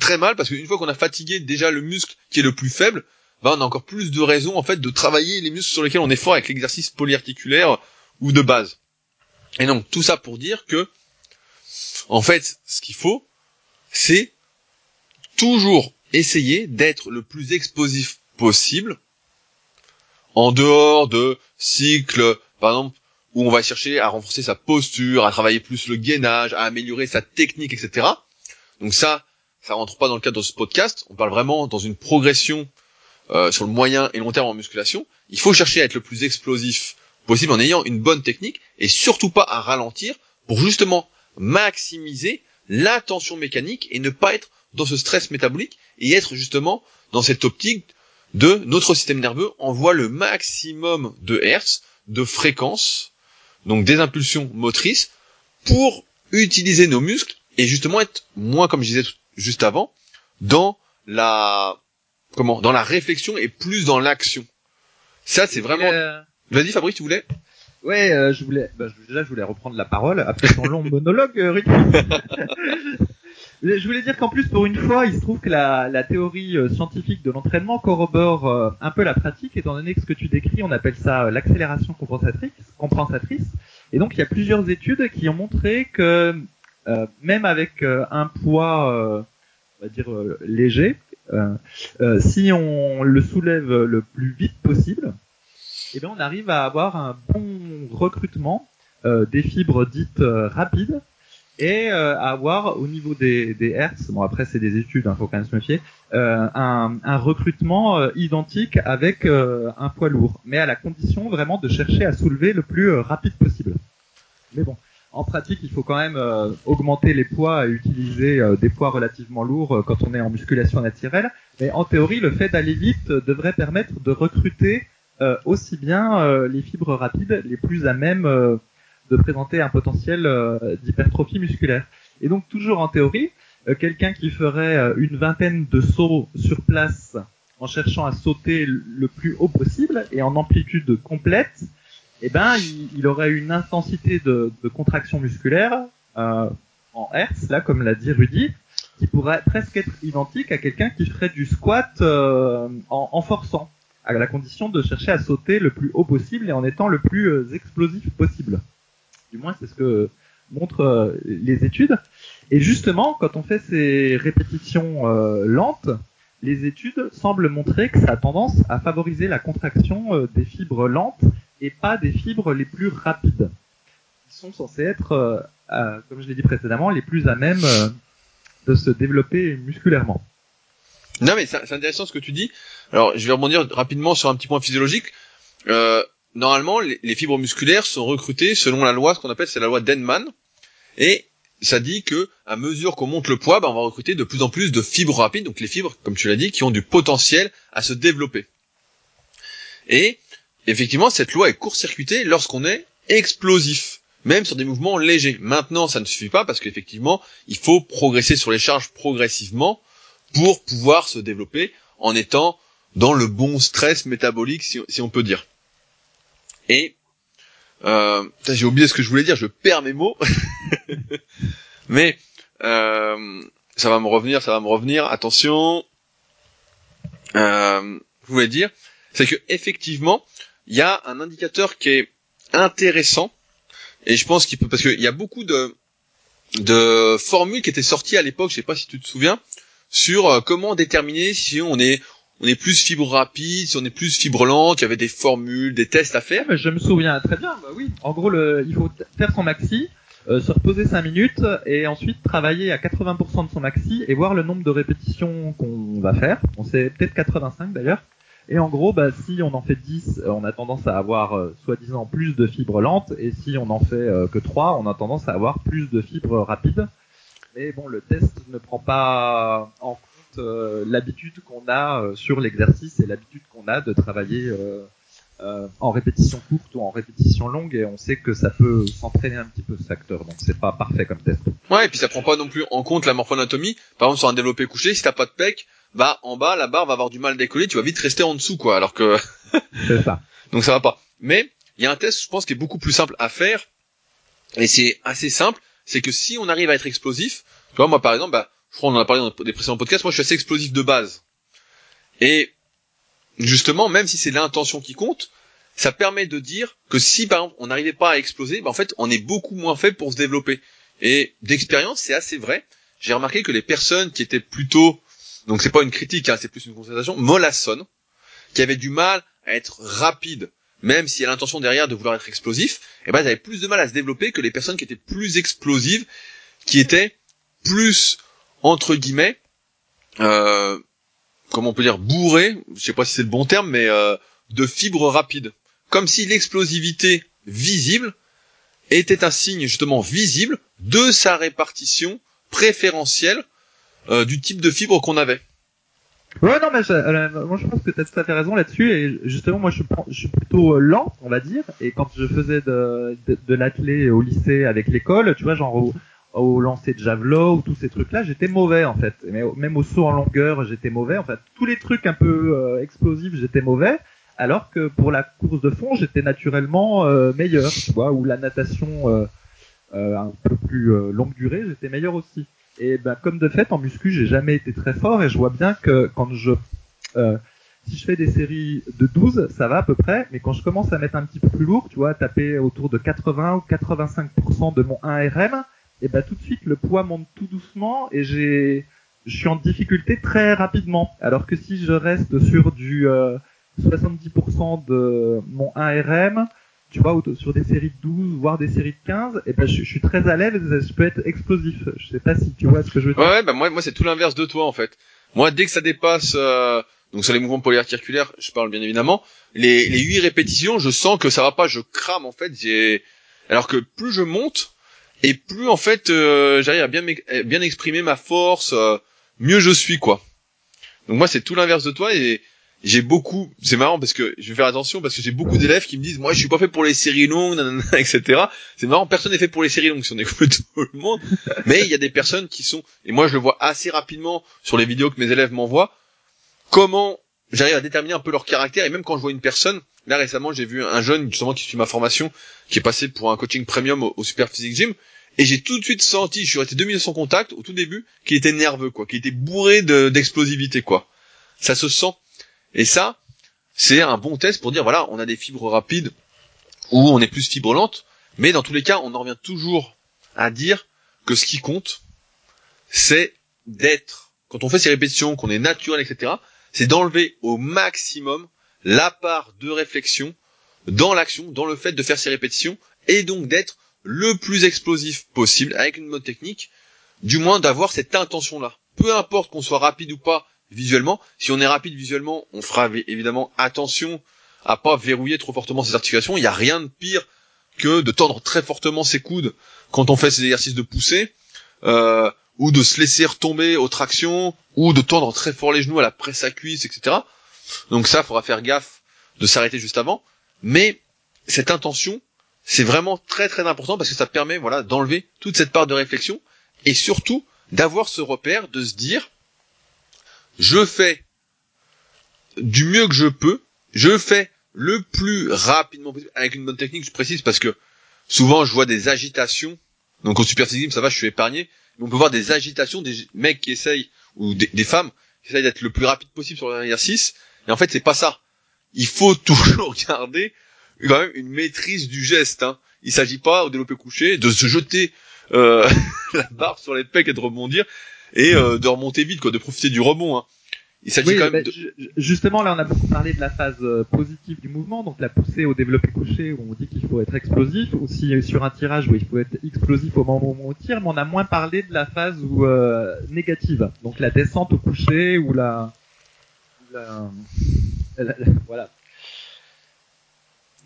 [0.00, 2.68] très mal parce qu'une fois qu'on a fatigué déjà le muscle qui est le plus
[2.68, 3.04] faible,
[3.42, 6.00] bah, on a encore plus de raisons en fait de travailler les muscles sur lesquels
[6.00, 7.78] on est fort avec l'exercice polyarticulaire
[8.20, 8.80] ou de base.
[9.58, 10.88] Et donc tout ça pour dire que
[12.08, 13.26] en fait ce qu'il faut
[13.92, 14.32] c'est
[15.36, 18.98] toujours essayer d'être le plus explosif possible
[20.34, 22.98] en dehors de cycles, par exemple,
[23.34, 27.06] où on va chercher à renforcer sa posture, à travailler plus le gainage, à améliorer
[27.06, 28.06] sa technique, etc.
[28.80, 29.24] Donc ça,
[29.62, 31.04] ça rentre pas dans le cadre de ce podcast.
[31.10, 32.68] On parle vraiment dans une progression
[33.30, 35.06] euh, sur le moyen et long terme en musculation.
[35.28, 38.88] Il faut chercher à être le plus explosif possible en ayant une bonne technique et
[38.88, 40.16] surtout pas à ralentir
[40.46, 46.12] pour justement maximiser la tension mécanique et ne pas être dans ce stress métabolique et
[46.12, 47.86] être justement dans cette optique
[48.34, 53.12] de notre système nerveux envoie le maximum de hertz, de fréquence,
[53.66, 55.10] donc des impulsions motrices,
[55.64, 59.92] pour utiliser nos muscles et justement être moins, comme je disais juste avant,
[60.40, 61.76] dans la
[62.36, 64.46] comment, dans la réflexion et plus dans l'action.
[65.24, 65.90] Ça, c'est vraiment.
[65.92, 67.24] Euh, Vas-y, Fabrice, tu voulais?
[67.82, 68.70] Ouais, euh, je voulais.
[68.76, 71.66] Bah, déjà, je voulais reprendre la parole après ton long monologue, euh, Rick.
[73.62, 76.56] Je voulais dire qu'en plus, pour une fois, il se trouve que la, la théorie
[76.56, 80.14] euh, scientifique de l'entraînement corrobore euh, un peu la pratique, étant donné que ce que
[80.14, 81.94] tu décris, on appelle ça euh, l'accélération
[82.78, 83.44] compensatrice.
[83.92, 86.34] Et donc, il y a plusieurs études qui ont montré que
[87.22, 89.26] même avec un poids,
[89.78, 90.08] on va dire
[90.40, 90.96] léger,
[92.18, 95.12] si on le soulève le plus vite possible,
[95.94, 98.68] eh bien on arrive à avoir un bon recrutement
[99.04, 101.00] des fibres dites rapides
[101.60, 105.26] et euh, avoir au niveau des, Hertz, bon après c'est des études, il hein, faut
[105.26, 105.80] quand même se méfier,
[106.14, 111.68] euh, un, recrutement euh, identique avec un poids lourd, mais à la condition vraiment de
[111.68, 113.74] chercher à soulever le plus rapide possible.
[114.56, 114.76] Mais bon,
[115.12, 116.18] en pratique, il faut quand même
[116.64, 121.30] augmenter les poids et utiliser des poids relativement lourds quand on est en musculation naturelle.
[121.60, 124.86] Mais en théorie, le fait d'aller vite devrait permettre de recruter
[125.44, 128.58] aussi bien les fibres rapides les plus à même
[129.10, 131.84] de présenter un potentiel euh, d'hypertrophie musculaire.
[132.20, 133.30] Et donc toujours en théorie,
[133.68, 137.16] euh, quelqu'un qui ferait euh, une vingtaine de sauts sur place
[137.58, 141.60] en cherchant à sauter le plus haut possible et en amplitude complète,
[142.22, 142.56] eh ben
[142.96, 145.84] il, aurait une intensité de, contraction musculaire
[146.16, 148.50] en hertz, là comme l'a dit Rudy,
[148.98, 153.70] qui pourrait presque être identique à quelqu'un qui ferait du squat en, en, forçant,
[154.06, 156.98] à la condition de chercher à sauter le plus haut possible et en étant le
[156.98, 158.60] plus explosif possible.
[159.30, 160.10] Du moins, c'est ce que
[160.50, 161.96] montrent euh, les études.
[162.50, 165.90] Et justement, quand on fait ces répétitions euh, lentes,
[166.42, 170.88] les études semblent montrer que ça a tendance à favoriser la contraction euh, des fibres
[170.88, 171.22] lentes
[171.60, 173.50] et pas des fibres les plus rapides,
[174.28, 175.46] qui sont censées être,
[176.08, 177.60] comme je l'ai dit précédemment, les plus à même
[178.66, 180.24] de se développer musculairement.
[181.20, 182.50] Non mais c'est intéressant ce que tu dis.
[182.92, 185.12] Alors je vais rebondir rapidement sur un petit point physiologique.
[185.68, 186.02] Euh,
[186.34, 189.80] normalement, les, fibres musculaires sont recrutées selon la loi, ce qu'on appelle, c'est la loi
[189.80, 190.26] Denman.
[190.98, 191.26] Et
[191.62, 194.42] ça dit que à mesure qu'on monte le poids, ben, on va recruter de plus
[194.42, 196.82] en plus de fibres rapides, donc les fibres, comme tu l'as dit, qui ont du
[196.82, 198.46] potentiel à se développer.
[199.88, 200.18] Et
[200.66, 205.36] effectivement, cette loi est court-circuitée lorsqu'on est explosif, même sur des mouvements légers.
[205.40, 209.80] Maintenant, ça ne suffit pas parce qu'effectivement, il faut progresser sur les charges progressivement
[210.32, 212.58] pour pouvoir se développer en étant
[212.96, 215.46] dans le bon stress métabolique, si on peut dire.
[216.70, 216.94] Et
[217.84, 220.16] euh, j'ai oublié ce que je voulais dire, je perds mes mots.
[221.88, 222.16] Mais
[222.62, 223.42] euh,
[223.76, 225.04] ça va me revenir, ça va me revenir.
[225.06, 225.84] Attention.
[227.34, 228.70] Euh, je voulais dire,
[229.12, 230.24] c'est que effectivement,
[230.68, 232.12] il y a un indicateur qui est
[232.52, 233.32] intéressant
[234.06, 235.76] et je pense qu'il peut parce qu'il y a beaucoup de
[236.60, 239.40] de formules qui étaient sorties à l'époque, je sais pas si tu te souviens,
[239.88, 242.00] sur euh, comment déterminer si on est
[242.40, 245.08] on est plus fibre rapide, si on est plus fibre lente, il y avait des
[245.08, 246.44] formules, des tests à faire.
[246.48, 247.90] Mais je me souviens très bien, bah oui.
[248.02, 249.88] En gros, le, il faut faire son maxi,
[250.28, 254.32] euh, se reposer 5 minutes et ensuite travailler à 80% de son maxi et voir
[254.32, 256.40] le nombre de répétitions qu'on va faire.
[256.56, 258.02] On sait peut-être 85 d'ailleurs.
[258.48, 261.36] Et en gros, bah, si on en fait 10, euh, on a tendance à avoir
[261.36, 264.94] euh, soi-disant plus de fibres lentes, et si on en fait que 3, on a
[264.94, 266.88] tendance à avoir plus de fibres rapides.
[267.56, 269.94] Mais bon, le test ne prend pas en euh,
[270.36, 274.52] l'habitude qu'on a euh, sur l'exercice et l'habitude qu'on a de travailler
[275.42, 279.36] euh, en répétition courte ou en répétition longue et on sait que ça peut s'entraîner
[279.36, 281.40] un petit peu ce facteur donc c'est pas parfait comme test.
[281.70, 283.76] Ouais et puis ça prend pas non plus en compte la morphoanatomie.
[283.96, 286.66] Par exemple sur un développé couché si t'as pas de pec bah en bas la
[286.66, 288.92] barre va avoir du mal à décoller tu vas vite rester en dessous quoi alors
[288.92, 289.16] que
[289.88, 290.20] c'est ça.
[290.52, 291.00] Donc ça va pas.
[291.20, 293.64] Mais il y a un test je pense qui est beaucoup plus simple à faire
[294.56, 298.02] et c'est assez simple c'est que si on arrive à être explosif tu vois moi
[298.02, 300.16] par exemple bah je crois qu'on en a parlé dans des précédents podcasts, moi je
[300.16, 301.24] suis assez explosif de base.
[302.20, 302.52] Et
[303.38, 305.30] justement, même si c'est l'intention qui compte,
[305.76, 308.74] ça permet de dire que si par exemple on n'arrivait pas à exploser, ben, en
[308.74, 310.60] fait on est beaucoup moins faible pour se développer.
[311.00, 312.66] Et d'expérience, c'est assez vrai.
[313.00, 315.00] J'ai remarqué que les personnes qui étaient plutôt,
[315.46, 317.84] donc c'est pas une critique, hein, c'est plus une constatation, mollassonnes,
[318.54, 320.50] qui avaient du mal à être rapides,
[320.82, 323.62] même s'il y a l'intention derrière de vouloir être explosif, eh ben elles avaient plus
[323.62, 326.04] de mal à se développer que les personnes qui étaient plus explosives,
[326.66, 327.16] qui étaient
[327.64, 328.18] plus
[328.62, 329.38] entre guillemets,
[330.20, 330.78] euh,
[331.50, 334.16] comment on peut dire, bourré, je sais pas si c'est le bon terme, mais euh,
[334.50, 335.52] de fibres rapides.
[335.88, 338.14] Comme si l'explosivité visible
[338.90, 342.20] était un signe justement visible de sa répartition
[342.50, 343.44] préférentielle
[344.08, 345.40] euh, du type de fibre qu'on avait.
[346.42, 348.54] Ouais, non, mais je, euh, moi je pense que tu as tout à fait raison
[348.54, 348.92] là-dessus.
[348.92, 351.64] Et justement, moi je, suis plutôt lent, on va dire.
[351.80, 355.92] Et quand je faisais de, de, de l'athlé au lycée avec l'école, tu vois, genre
[356.32, 359.14] au lancer de javelot ou tous ces trucs-là, j'étais mauvais en fait.
[359.24, 361.18] Même au saut en longueur, j'étais mauvais.
[361.18, 363.98] En fait, tous les trucs un peu euh, explosifs, j'étais mauvais.
[364.38, 368.36] Alors que pour la course de fond, j'étais naturellement euh, meilleur, tu vois, ou la
[368.36, 369.26] natation euh
[369.92, 372.46] un peu plus longue durée, j'étais meilleur aussi.
[372.78, 375.50] Et ben comme de fait, en muscu, j'ai jamais été très fort et je vois
[375.50, 376.52] bien que quand je
[377.86, 380.62] si je fais des séries de 12, ça va à peu près, mais quand je
[380.62, 383.64] commence à mettre un petit peu plus lourd, tu vois, taper autour de 80 ou
[383.68, 385.64] 85% de mon 1RM,
[386.02, 388.86] et bah tout de suite le poids monte tout doucement et j'ai
[389.26, 391.10] je suis en difficulté très rapidement.
[391.20, 393.06] Alors que si je reste sur du
[393.80, 396.46] 70% de mon 1RM,
[396.90, 399.84] tu vois, sur des séries de 12, voire des séries de 15, et ben, je,
[399.84, 401.76] suis très à l'aise, je peux être explosif.
[401.96, 403.22] Je sais pas si tu vois ce que je veux dire.
[403.22, 404.96] Ouais, bah moi, moi c'est tout l'inverse de toi en fait.
[405.34, 406.82] Moi, dès que ça dépasse, euh,
[407.12, 409.22] donc sur les mouvements polaires circulaires, je parle bien évidemment,
[409.54, 412.52] les, les 8 répétitions, je sens que ça va pas, je crame en fait.
[412.58, 413.04] J'ai,
[413.48, 414.72] alors que plus je monte,
[415.22, 417.04] et plus en fait, euh, j'arrive à bien,
[417.44, 418.98] bien exprimer ma force, euh,
[419.38, 420.24] mieux je suis quoi.
[421.08, 422.40] Donc moi, c'est tout l'inverse de toi et
[422.82, 425.84] j'ai beaucoup, c'est marrant parce que je vais faire attention parce que j'ai beaucoup d'élèves
[425.84, 428.44] qui me disent, moi je suis pas fait pour les séries longues, nanana, etc.
[428.76, 431.20] C'est marrant, personne n'est fait pour les séries longues si on écoute tout le monde.
[431.66, 434.44] Mais il y a des personnes qui sont, et moi je le vois assez rapidement
[434.62, 435.94] sur les vidéos que mes élèves m'envoient,
[436.70, 437.18] comment
[437.52, 439.80] j'arrive à déterminer un peu leur caractère et même quand je vois une personne,
[440.10, 442.30] là récemment j'ai vu un jeune justement qui suit ma formation,
[442.68, 444.94] qui est passé pour un coaching premium au, Super Physique Gym,
[445.38, 448.04] et j'ai tout de suite senti, je suis resté minutes sans contact au tout début,
[448.24, 451.08] qu'il était nerveux quoi, qu'il était bourré d'explosivité quoi.
[451.60, 452.12] Ça se sent.
[452.74, 453.20] Et ça,
[453.74, 456.10] c'est un bon test pour dire voilà, on a des fibres rapides
[456.90, 458.04] ou on est plus fibre lente,
[458.38, 459.96] mais dans tous les cas, on en revient toujours
[460.36, 460.86] à dire
[461.26, 462.02] que ce qui compte,
[462.88, 463.34] c'est
[463.66, 466.32] d'être, quand on fait ces répétitions, qu'on est naturel, etc.,
[466.72, 468.48] c'est d'enlever au maximum
[468.84, 470.34] la part de réflexion
[470.86, 475.26] dans l'action, dans le fait de faire ces répétitions, et donc d'être le plus explosif
[475.34, 476.70] possible avec une mode technique,
[477.22, 478.76] du moins d'avoir cette intention-là.
[478.96, 481.20] Peu importe qu'on soit rapide ou pas visuellement.
[481.38, 484.22] Si on est rapide visuellement, on fera évidemment attention
[484.64, 486.36] à pas verrouiller trop fortement ses articulations.
[486.36, 487.26] Il n'y a rien de pire
[487.78, 489.54] que de tendre très fortement ses coudes
[489.90, 491.34] quand on fait ces exercices de poussée,
[491.84, 495.98] euh, ou de se laisser retomber aux tractions, ou de tendre très fort les genoux
[495.98, 497.16] à la presse à cuisse, etc.
[497.90, 499.02] Donc ça, faudra faire gaffe
[499.38, 500.22] de s'arrêter juste avant.
[500.62, 501.00] Mais
[501.46, 502.20] cette intention,
[502.64, 505.94] c'est vraiment très très important parce que ça permet voilà d'enlever toute cette part de
[505.94, 506.40] réflexion
[506.84, 509.30] et surtout d'avoir ce repère de se dire
[510.58, 511.24] je fais
[512.56, 513.62] du mieux que je peux,
[513.94, 517.74] je fais le plus rapidement possible avec une bonne technique, je précise parce que
[518.28, 519.78] souvent je vois des agitations.
[520.24, 521.68] Donc au super ça va, je suis épargné.
[521.98, 525.10] Mais on peut voir des agitations des mecs qui essayent ou des, femmes
[525.42, 527.34] qui essayent d'être le plus rapide possible sur l'exercice.
[527.68, 528.40] Et en fait, c'est pas ça.
[528.94, 530.52] Il faut toujours garder
[531.06, 532.62] quand même une maîtrise du geste.
[532.62, 532.78] Hein.
[533.02, 535.12] Il s'agit pas au développé couché de se jeter
[535.52, 535.88] euh,
[536.34, 537.84] la barre sur les pecs et de rebondir
[538.34, 540.36] et euh, de remonter vite, quoi, de profiter du rebond.
[540.36, 540.44] Hein.
[541.02, 541.72] Il s'agit quand même de...
[542.18, 545.30] Justement, là, on a beaucoup parlé de la phase euh, positive du mouvement, donc la
[545.30, 549.08] poussée au développé couché où on dit qu'il faut être explosif, aussi sur un tirage
[549.08, 551.82] où il faut être explosif au moment où on tire, mais on a moins parlé
[551.82, 555.94] de la phase où euh, négative, donc la descente au coucher ou la,
[556.92, 557.30] la...
[558.66, 558.90] voilà.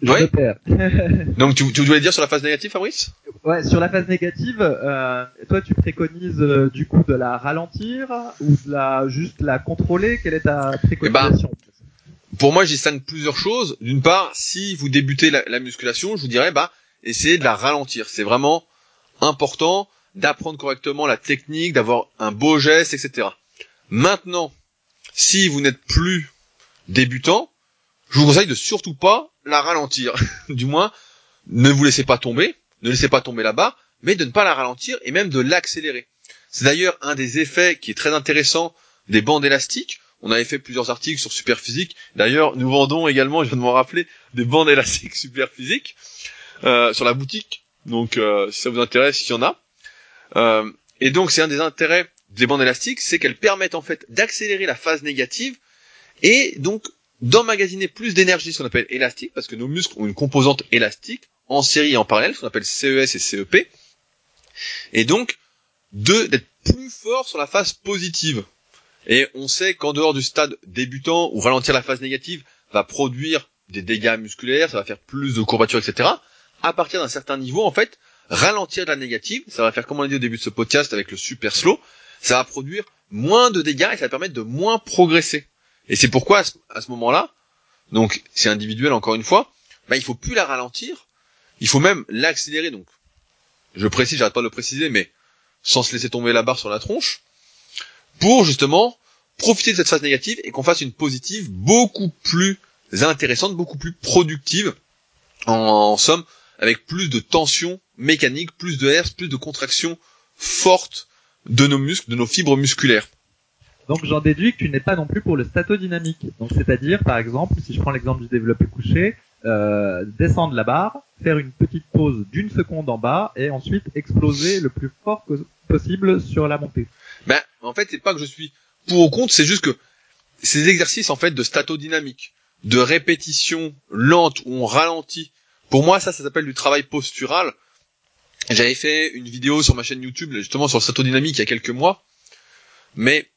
[0.03, 0.29] Ouais.
[1.39, 3.11] Donc tu, tu voulais dire sur la phase négative, Fabrice?
[3.45, 8.09] Ouais, sur la phase négative, euh, toi tu préconises euh, du coup de la ralentir
[8.41, 10.19] ou de la juste la contrôler?
[10.23, 11.51] Quelle est ta préconisation?
[11.53, 11.67] Eh
[12.33, 13.77] ben, Pour moi, j'y distingue plusieurs choses.
[13.81, 17.55] D'une part, si vous débutez la, la, musculation, je vous dirais bah essayez de la
[17.55, 18.09] ralentir.
[18.09, 18.65] C'est vraiment
[19.21, 23.29] important d'apprendre correctement la technique, d'avoir un beau geste, etc.
[23.91, 24.53] Maintenant,
[25.15, 26.29] si vous n'êtes plus
[26.89, 27.51] débutant,
[28.11, 30.13] je vous conseille de surtout pas la ralentir.
[30.49, 30.93] du moins,
[31.47, 34.45] ne vous laissez pas tomber, ne laissez pas tomber la barre, mais de ne pas
[34.45, 36.09] la ralentir et même de l'accélérer.
[36.51, 38.75] C'est d'ailleurs un des effets qui est très intéressant
[39.09, 40.01] des bandes élastiques.
[40.21, 41.97] On avait fait plusieurs articles sur Superphysique.
[42.17, 45.97] D'ailleurs, nous vendons également, je viens de m'en rappeler, des bandes élastiques Superphysique
[46.65, 47.67] euh, sur la boutique.
[47.87, 49.61] Donc, euh, si ça vous intéresse, il y en a.
[50.37, 54.07] Euh, et donc, c'est un des intérêts des bandes élastiques, c'est qu'elles permettent en fait
[54.09, 55.57] d'accélérer la phase négative
[56.23, 56.85] et donc
[57.21, 61.23] d'emmagasiner plus d'énergie, ce qu'on appelle élastique, parce que nos muscles ont une composante élastique
[61.49, 63.69] en série et en parallèle, ce qu'on appelle CES et CEP,
[64.93, 65.39] et donc
[65.93, 68.45] de d'être plus fort sur la phase positive.
[69.07, 72.43] Et on sait qu'en dehors du stade débutant ou ralentir la phase négative
[72.73, 76.09] va produire des dégâts musculaires, ça va faire plus de courbatures, etc.
[76.63, 77.99] À partir d'un certain niveau, en fait,
[78.31, 80.93] ralentir la négative, ça va faire comme on l'a dit au début de ce podcast
[80.93, 81.79] avec le super slow,
[82.25, 85.47] ça va produire moins de dégâts et ça va permettre de moins progresser.
[85.89, 87.33] Et c'est pourquoi à ce, moment-là,
[87.93, 89.53] donc c'est individuel encore une fois,
[89.89, 91.07] bah, il faut plus la ralentir,
[91.61, 92.71] il faut même l'accélérer.
[92.71, 92.87] Donc,
[93.75, 95.11] je précise, j'arrête pas de le préciser, mais
[95.63, 97.21] sans se laisser tomber la barre sur la tronche,
[98.21, 98.99] pour justement
[99.37, 102.59] profiter de cette phase négative et qu'on fasse une positive beaucoup plus
[102.93, 104.75] intéressante, beaucoup plus productive,
[105.47, 106.25] en, somme,
[106.59, 109.99] avec plus de tension mécanique, plus de herse, plus de contraction
[110.37, 111.09] forte
[111.47, 113.09] de nos muscles, de nos fibres musculaires.
[113.89, 116.27] Donc j'en déduis que tu n'es pas non plus pour le statodynamique.
[116.39, 121.03] Donc c'est-à-dire, par exemple, si je prends l'exemple du développé couché, euh, descendre la barre,
[121.23, 125.27] faire une petite pause d'une seconde en bas et ensuite exploser le plus fort
[125.69, 126.87] possible sur la montée.
[127.27, 128.53] Ben, en fait, c'est pas que je suis
[128.87, 129.77] pour ou contre, c'est juste que
[130.43, 135.33] ces exercices, en fait, de statodynamique, de répétition lente où on ralentit,
[135.71, 137.53] pour moi, ça, ça s'appelle du travail postural.
[138.51, 141.47] J'avais fait une vidéo sur ma chaîne YouTube, justement, sur le statodynamique il y a
[141.47, 142.05] quelques mois.
[142.95, 143.31] Mais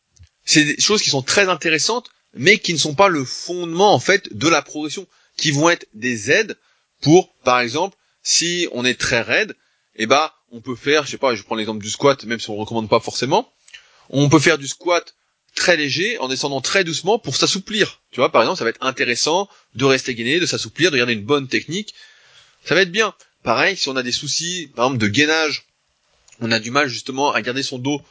[0.46, 4.00] c'est des choses qui sont très intéressantes, mais qui ne sont pas le fondement, en
[4.00, 6.58] fait, de la progression, qui vont être des aides
[7.02, 9.56] pour, par exemple, si on est très raide,
[9.96, 12.50] eh ben, on peut faire, je sais pas, je prends l'exemple du squat, même si
[12.50, 13.52] on ne recommande pas forcément,
[14.10, 15.16] on peut faire du squat
[15.56, 18.02] très léger en descendant très doucement pour s'assouplir.
[18.12, 21.14] Tu vois, par exemple, ça va être intéressant de rester gainé, de s'assouplir, de garder
[21.14, 21.96] une bonne technique.
[22.64, 23.14] Ça va être bien.
[23.48, 25.64] Pareil, si on a des soucis, par exemple, de gainage,
[26.42, 28.02] on a du mal justement à garder son dos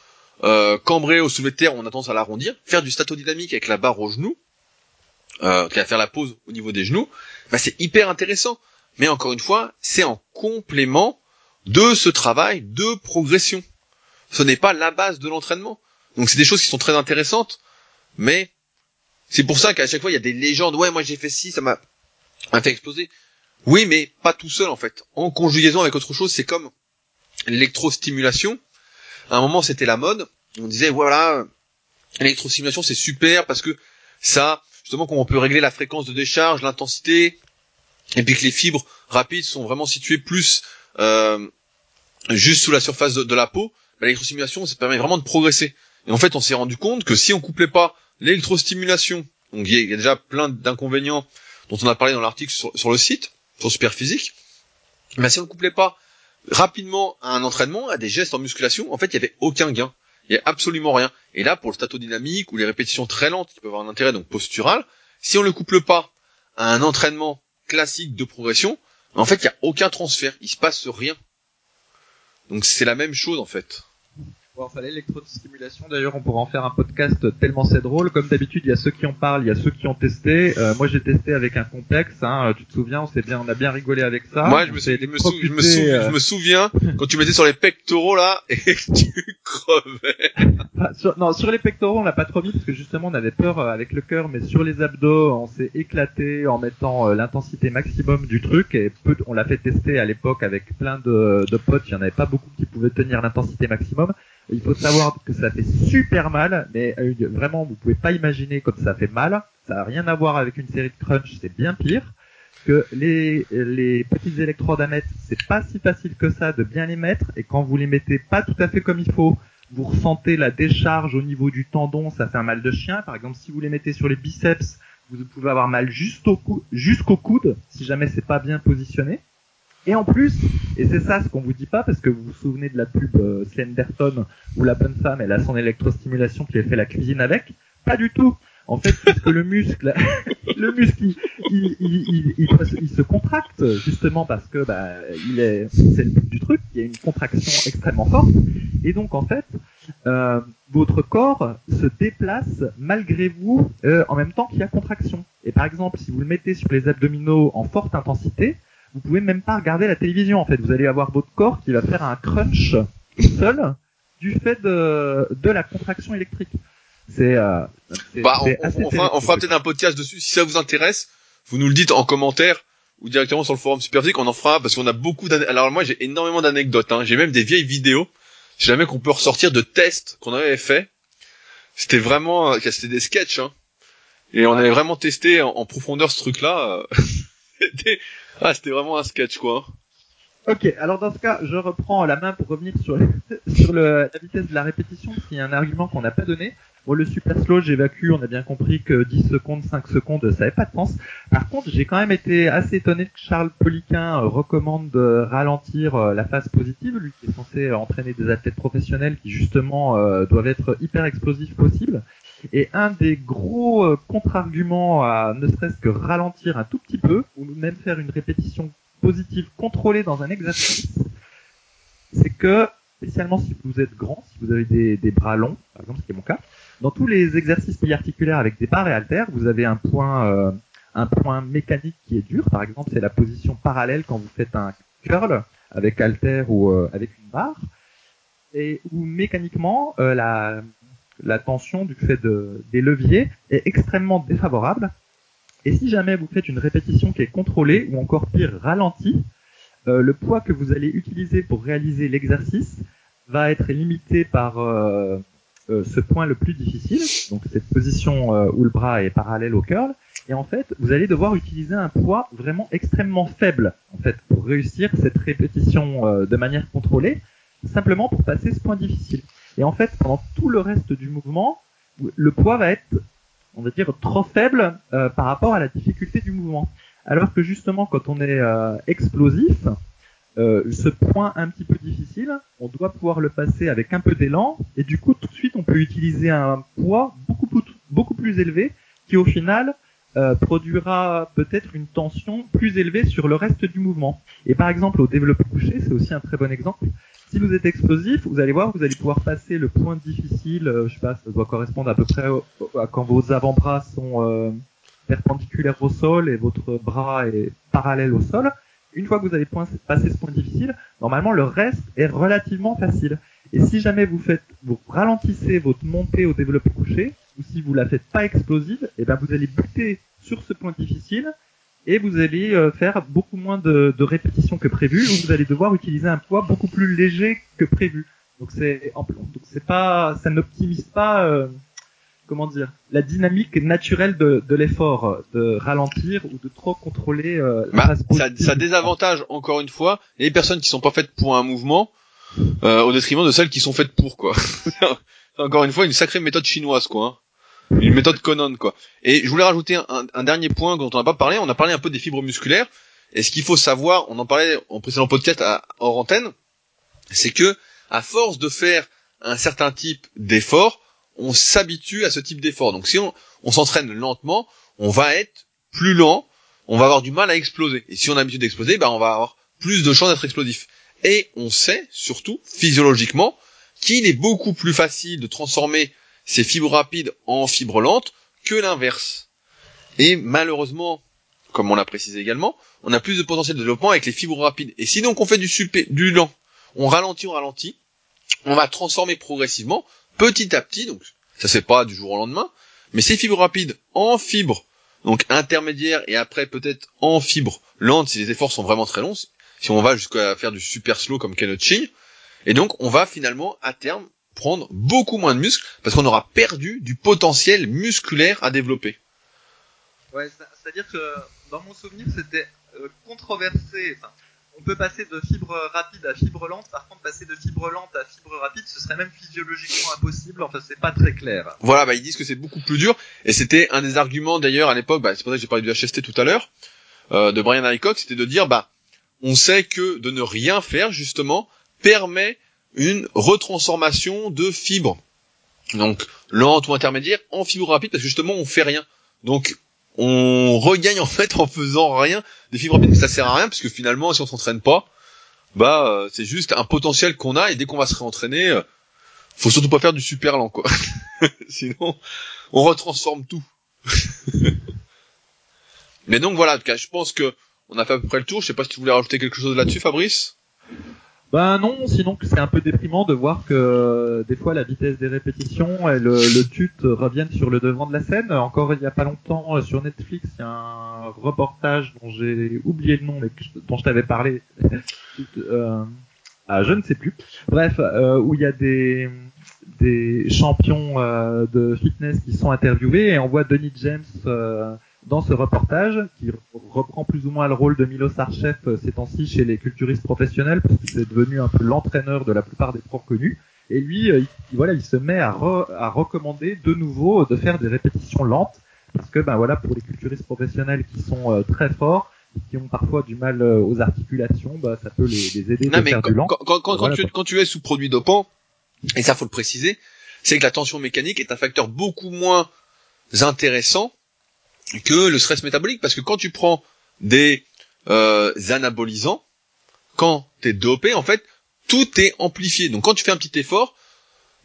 [0.45, 2.55] euh, cambré au soulevé de terre, on a tendance à l'arrondir.
[2.65, 4.35] Faire du statodynamique avec la barre au genou,
[5.43, 7.07] euh, à faire la pause au niveau des genoux,
[7.51, 8.59] bah, c'est hyper intéressant.
[8.97, 11.21] Mais encore une fois, c'est en complément
[11.67, 13.63] de ce travail de progression.
[14.31, 15.79] Ce n'est pas la base de l'entraînement.
[16.17, 17.61] Donc c'est des choses qui sont très intéressantes,
[18.17, 18.51] mais
[19.29, 20.77] c'est pour ça qu'à chaque fois il y a des légendes.
[20.77, 21.79] Ouais, moi j'ai fait ci, ça m'a
[22.63, 23.11] fait exploser.
[23.67, 25.03] Oui, mais pas tout seul en fait.
[25.15, 26.71] En conjugaison avec autre chose, c'est comme
[27.47, 28.59] l'électrostimulation.
[29.31, 30.29] À un moment, c'était la mode.
[30.59, 31.45] On disait voilà,
[32.21, 33.77] l'électrostimulation c'est super parce que
[34.21, 37.39] ça, justement, quand on peut régler la fréquence de décharge, l'intensité,
[38.15, 40.63] et puis que les fibres rapides sont vraiment situées plus
[40.99, 41.49] euh,
[42.31, 45.75] juste sous la surface de, la peau, l'électrostimulation, ça permet vraiment de progresser.
[46.07, 49.91] Et en fait, on s'est rendu compte que si on couplait pas l'électrostimulation, donc il
[49.91, 51.27] y, a déjà plein d'inconvénients
[51.69, 54.33] dont on a parlé dans l'article sur, le site, sur Superphysique,
[55.17, 55.97] mais si on ne couplait pas
[56.51, 59.73] rapidement à un entraînement, à des gestes en musculation, en fait, il y avait aucun
[59.73, 59.95] gain.
[60.29, 61.11] Il y a absolument rien.
[61.35, 64.13] Et là, pour le statodynamique ou les répétitions très lentes qui peuvent avoir un intérêt
[64.13, 64.85] donc postural,
[65.21, 66.11] si on ne le couple pas
[66.57, 68.79] à un entraînement classique de progression,
[69.15, 70.35] en fait, il n'y a aucun transfert.
[70.41, 71.17] Il se passe rien.
[72.51, 73.83] Donc c'est la même chose en fait.
[74.57, 75.85] Bon, ça l'électrostimulation.
[75.91, 78.11] D'ailleurs, on pourra en faire un podcast tellement c'est drôle.
[78.11, 79.93] Comme d'habitude, il y a ceux qui en parlent, il y a ceux qui ont
[79.93, 80.57] testé.
[80.57, 82.23] Euh, moi, j'ai testé avec un complexe.
[82.23, 84.45] Hein, tu te souviens On s'est bien, on a bien rigolé avec ça.
[84.45, 87.53] Moi, je me, je, me je, me je, me souviens quand tu mettais sur les
[87.53, 90.95] pectoraux là et tu crevais.
[90.95, 93.33] sur, non, sur les pectoraux, on l'a pas trop mis parce que justement, on avait
[93.33, 97.15] peur euh, avec le cœur, mais sur les abdos, on s'est éclaté en mettant euh,
[97.15, 101.45] l'intensité maximum du truc et peu, on l'a fait tester à l'époque avec plein de,
[101.47, 101.83] de potes.
[101.89, 104.15] Il y en avait pas beaucoup qui pouvaient tenir l'intensité maximum.
[104.51, 108.61] Il faut savoir que ça fait super mal, mais euh, vraiment, vous pouvez pas imaginer
[108.61, 109.43] comme ça fait mal.
[109.67, 112.13] Ça n'a rien à voir avec une série de crunch, c'est bien pire.
[112.65, 116.87] Que les, les petites électrodes à mettre, c'est pas si facile que ça de bien
[116.87, 119.37] les mettre, et quand vous les mettez pas tout à fait comme il faut,
[119.73, 123.03] vous ressentez la décharge au niveau du tendon, ça fait un mal de chien.
[123.03, 124.79] Par exemple, si vous les mettez sur les biceps,
[125.11, 126.41] vous pouvez avoir mal jusqu'au
[126.73, 129.21] jusqu'au coude, si jamais c'est pas bien positionné.
[129.87, 130.35] Et en plus,
[130.77, 132.87] et c'est ça ce qu'on vous dit pas, parce que vous vous souvenez de la
[132.87, 137.21] pub euh, Slenderton où la bonne femme elle a son électrostimulation qui fait la cuisine
[137.21, 137.53] avec,
[137.85, 138.37] pas du tout.
[138.69, 139.95] En fait, parce que le muscle,
[140.57, 142.49] le muscle, il, il, il,
[142.81, 144.89] il, se contracte justement parce que bah,
[145.31, 146.61] il est, c'est le but du truc.
[146.75, 148.33] Il y a une contraction extrêmement forte,
[148.83, 149.45] et donc en fait,
[150.09, 150.41] euh,
[150.73, 155.25] votre corps se déplace malgré vous euh, en même temps qu'il y a contraction.
[155.45, 158.57] Et par exemple, si vous le mettez sur les abdominaux en forte intensité,
[158.97, 160.57] vous pouvez même pas regarder la télévision en fait.
[160.57, 162.75] Vous allez avoir votre corps qui va faire un crunch
[163.39, 163.75] seul
[164.23, 166.49] du fait de, de la contraction électrique.
[167.15, 167.61] C'est euh,
[168.15, 171.11] bah, on, fera, peut-être un podcast dessus si ça vous intéresse.
[171.49, 172.65] Vous nous le dites en commentaire
[173.03, 175.51] ou directement sur le forum Superphysique, on en fera parce qu'on a beaucoup d'anecdotes.
[175.51, 176.91] Alors moi j'ai énormément d'anecdotes.
[176.91, 177.05] Hein.
[177.05, 178.09] J'ai même des vieilles vidéos.
[178.57, 180.89] Si jamais qu'on peut ressortir de tests qu'on avait fait.
[181.75, 183.41] C'était vraiment, euh, c'était des sketchs.
[183.41, 183.53] Hein.
[184.33, 186.87] Et on avait vraiment testé en, en profondeur ce truc-là.
[187.61, 188.01] C'était
[188.41, 189.67] ah, c'était vraiment un sketch, quoi.
[190.49, 192.97] Ok, alors dans ce cas, je reprends la main pour revenir sur,
[193.49, 196.55] sur la vitesse de la répétition, qui est un argument qu'on n'a pas donné.
[196.87, 200.39] Bon, le super slow, j'évacue, on a bien compris que 10 secondes, 5 secondes, ça
[200.45, 200.97] n'avait pas de sens.
[201.33, 205.97] Par contre, j'ai quand même été assez étonné que Charles Poliquin euh, recommande de ralentir
[205.97, 210.27] euh, la phase positive, lui qui est censé entraîner des athlètes professionnels qui justement euh,
[210.27, 212.03] doivent être hyper explosifs possible.
[212.53, 217.25] Et un des gros euh, contre-arguments à ne serait-ce que ralentir un tout petit peu,
[217.37, 218.71] ou même faire une répétition
[219.01, 220.89] positive contrôlée dans un exercice,
[222.13, 222.67] c'est que,
[222.99, 224.65] spécialement si vous êtes grand, si vous avez
[224.97, 226.39] des, bras longs, par exemple, ce qui est mon cas,
[226.81, 230.53] dans tous les exercices polyarticulaires avec des barres et haltères, vous avez un point, euh,
[230.95, 232.49] un point mécanique qui est dur.
[232.51, 234.73] Par exemple, c'est la position parallèle quand vous faites un
[235.03, 237.61] curl avec haltère ou euh, avec une barre,
[238.55, 240.63] et où mécaniquement la,
[241.23, 244.91] la tension du fait de, des leviers est extrêmement défavorable.
[245.65, 249.25] Et si jamais vous faites une répétition qui est contrôlée ou encore pire ralentie,
[249.89, 252.79] euh, le poids que vous allez utiliser pour réaliser l'exercice
[253.29, 255.19] va être limité par euh,
[255.71, 259.63] euh, ce point le plus difficile, donc cette position où le bras est parallèle au
[259.63, 259.93] curl,
[260.29, 264.45] et en fait, vous allez devoir utiliser un poids vraiment extrêmement faible, en fait, pour
[264.45, 267.21] réussir cette répétition de manière contrôlée,
[267.65, 269.23] simplement pour passer ce point difficile.
[269.59, 271.61] Et en fait, pendant tout le reste du mouvement,
[272.15, 272.83] le poids va être,
[273.57, 276.69] on va dire, trop faible par rapport à la difficulté du mouvement.
[277.07, 278.41] Alors que justement, quand on est
[278.87, 279.67] explosif,
[280.39, 282.31] euh, ce point un petit peu difficile,
[282.61, 285.57] on doit pouvoir le passer avec un peu d'élan, et du coup tout de suite
[285.57, 287.47] on peut utiliser un poids beaucoup
[288.15, 288.73] plus, élevé
[289.09, 289.75] qui au final
[290.17, 294.21] euh, produira peut-être une tension plus élevée sur le reste du mouvement.
[294.45, 296.85] Et par exemple au développé couché, c'est aussi un très bon exemple.
[297.31, 300.89] Si vous êtes explosif, vous allez voir, vous allez pouvoir passer le point difficile, euh,
[300.89, 302.27] je sais pas, ça doit correspondre à peu près
[302.81, 304.55] à quand vos avant-bras sont
[305.07, 308.51] perpendiculaires au sol et votre bras est parallèle au sol
[308.97, 313.19] une fois que vous avez passé ce point difficile, normalement le reste est relativement facile.
[313.53, 317.75] Et si jamais vous faites, vous ralentissez votre montée au développé couché, ou si vous
[317.75, 321.33] la faites pas explosive, et eh ben vous allez buter sur ce point difficile
[321.87, 325.75] et vous allez euh, faire beaucoup moins de, répétitions que prévu, ou vous allez devoir
[325.75, 328.07] utiliser un poids beaucoup plus léger que prévu.
[328.41, 329.09] Donc c'est, donc
[329.45, 331.47] c'est pas, ça n'optimise pas euh,
[332.27, 337.65] comment dire, la dynamique naturelle de, de l'effort, de ralentir ou de trop contrôler euh,
[337.73, 341.43] bah, ça, ça désavantage encore une fois les personnes qui sont pas faites pour un
[341.43, 341.91] mouvement
[342.63, 344.35] euh, au détriment de celles qui sont faites pour quoi.
[345.39, 347.07] encore une fois une sacrée méthode chinoise quoi.
[347.07, 347.26] Hein.
[347.71, 348.75] Une méthode Conan quoi.
[349.03, 351.39] Et je voulais rajouter un, un, dernier point dont on n'a pas parlé.
[351.39, 352.67] On a parlé un peu des fibres musculaires.
[353.13, 356.33] Et ce qu'il faut savoir, on en parlait en précédent podcast à, hors antenne,
[357.11, 357.57] c'est que
[357.91, 358.87] à force de faire
[359.21, 360.81] un certain type d'effort,
[361.17, 362.73] on s'habitue à ce type d'effort.
[362.73, 363.15] Donc si on,
[363.51, 364.47] s'entraîne lentement,
[364.79, 366.29] on va être plus lent,
[366.69, 367.85] on va avoir du mal à exploser.
[367.89, 370.67] Et si on a l'habitude d'exploser, ben on va avoir plus de chances d'être explosif.
[371.05, 373.39] Et on sait, surtout, physiologiquement,
[373.81, 375.93] qu'il est beaucoup plus facile de transformer
[376.27, 378.13] ces fibres rapides en fibres lentes
[378.45, 379.31] que l'inverse.
[379.99, 381.03] Et malheureusement,
[381.53, 384.39] comme on l'a précisé également, on a plus de potentiel de développement avec les fibres
[384.39, 384.75] rapides.
[384.77, 385.49] Et si donc on fait du,
[385.89, 386.31] du lent,
[386.75, 387.79] on ralentit, on ralentit,
[388.45, 389.87] on va transformer progressivement
[390.19, 391.01] petit à petit, donc
[391.39, 392.51] ça c'est pas du jour au lendemain,
[392.93, 394.65] mais ces fibres rapides en fibres,
[395.05, 399.15] donc intermédiaires et après peut-être en fibres lentes si les efforts sont vraiment très longs,
[399.61, 401.89] si on va jusqu'à faire du super slow comme Ching,
[402.45, 406.29] et donc on va finalement à terme prendre beaucoup moins de muscles parce qu'on aura
[406.33, 408.99] perdu du potentiel musculaire à développer.
[410.13, 410.31] Ouais,
[410.63, 411.15] c'est-à-dire que
[411.51, 412.47] dans mon souvenir c'était
[412.81, 413.99] euh, controversé,
[414.59, 416.71] on peut passer de fibre rapide à fibre lente.
[416.71, 420.43] Par contre, passer de fibre lente à fibre rapide, ce serait même physiologiquement impossible.
[420.43, 421.57] Enfin, c'est pas très clair.
[421.61, 422.97] Voilà, bah, ils disent que c'est beaucoup plus dur.
[423.27, 425.03] Et c'était un des arguments d'ailleurs à l'époque.
[425.03, 426.49] Bah, c'est pour ça que j'ai parlé du HST tout à l'heure
[427.13, 428.71] euh, de Brian Hickok, c'était de dire bah
[429.23, 431.49] on sait que de ne rien faire justement
[431.83, 432.39] permet
[432.75, 434.99] une retransformation de fibres,
[435.75, 438.85] donc lente ou intermédiaire, en fibre rapide parce que justement on fait rien.
[439.25, 439.57] Donc
[439.97, 442.95] on regagne en fait en faisant rien des fibres rapides.
[442.97, 444.87] Ça sert à rien parce que finalement, si on s'entraîne pas,
[445.55, 448.63] bah euh, c'est juste un potentiel qu'on a et dès qu'on va se réentraîner, euh,
[449.37, 450.65] faut surtout pas faire du super lent quoi.
[451.49, 451.97] Sinon,
[452.53, 453.43] on retransforme tout.
[456.09, 457.35] Mais donc voilà, en tout cas, je pense que
[457.69, 458.41] on a fait à peu près le tour.
[458.41, 460.37] Je sais pas si tu voulais rajouter quelque chose là-dessus, Fabrice?
[461.37, 464.99] Ben non, sinon c'est un peu déprimant de voir que euh, des fois la vitesse
[464.99, 468.33] des répétitions et le, tut reviennent sur le devant de la scène.
[468.33, 472.09] Encore il y a pas longtemps euh, sur Netflix, il y a un reportage dont
[472.09, 473.29] j'ai oublié le nom mais
[473.69, 474.41] dont je t'avais parlé.
[476.49, 477.15] ah, je ne sais plus.
[477.49, 479.11] Bref, où il y a des
[479.79, 480.95] des champions
[481.53, 484.05] de fitness qui sont interviewés et on voit Denis James
[485.07, 488.93] dans ce reportage, qui reprend plus ou moins le rôle de Milo Sarchev euh, ces
[488.93, 492.73] temps-ci chez les culturistes professionnels, parce qu'il est devenu un peu l'entraîneur de la plupart
[492.73, 493.39] des pros connus.
[493.71, 497.59] Et lui, euh, il, voilà, il se met à, à recommander de nouveau de faire
[497.59, 498.61] des répétitions lentes,
[498.95, 502.11] parce que ben voilà, pour les culturistes professionnels qui sont euh, très forts,
[502.51, 506.03] qui ont parfois du mal aux articulations, bah, ça peut les, les aider à faire
[506.03, 506.27] du lent.
[506.27, 508.27] Quand, quand, quand, tu, quand tu es sous produit dopant,
[508.95, 509.79] et ça faut le préciser,
[510.23, 512.51] c'est que la tension mécanique est un facteur beaucoup moins
[513.23, 513.93] intéressant
[514.85, 516.63] que le stress métabolique, parce que quand tu prends
[517.01, 517.45] des
[517.89, 519.25] euh, anabolisants,
[519.97, 521.23] quand tu es dopé, en fait,
[521.69, 522.69] tout est amplifié.
[522.69, 523.75] Donc quand tu fais un petit effort,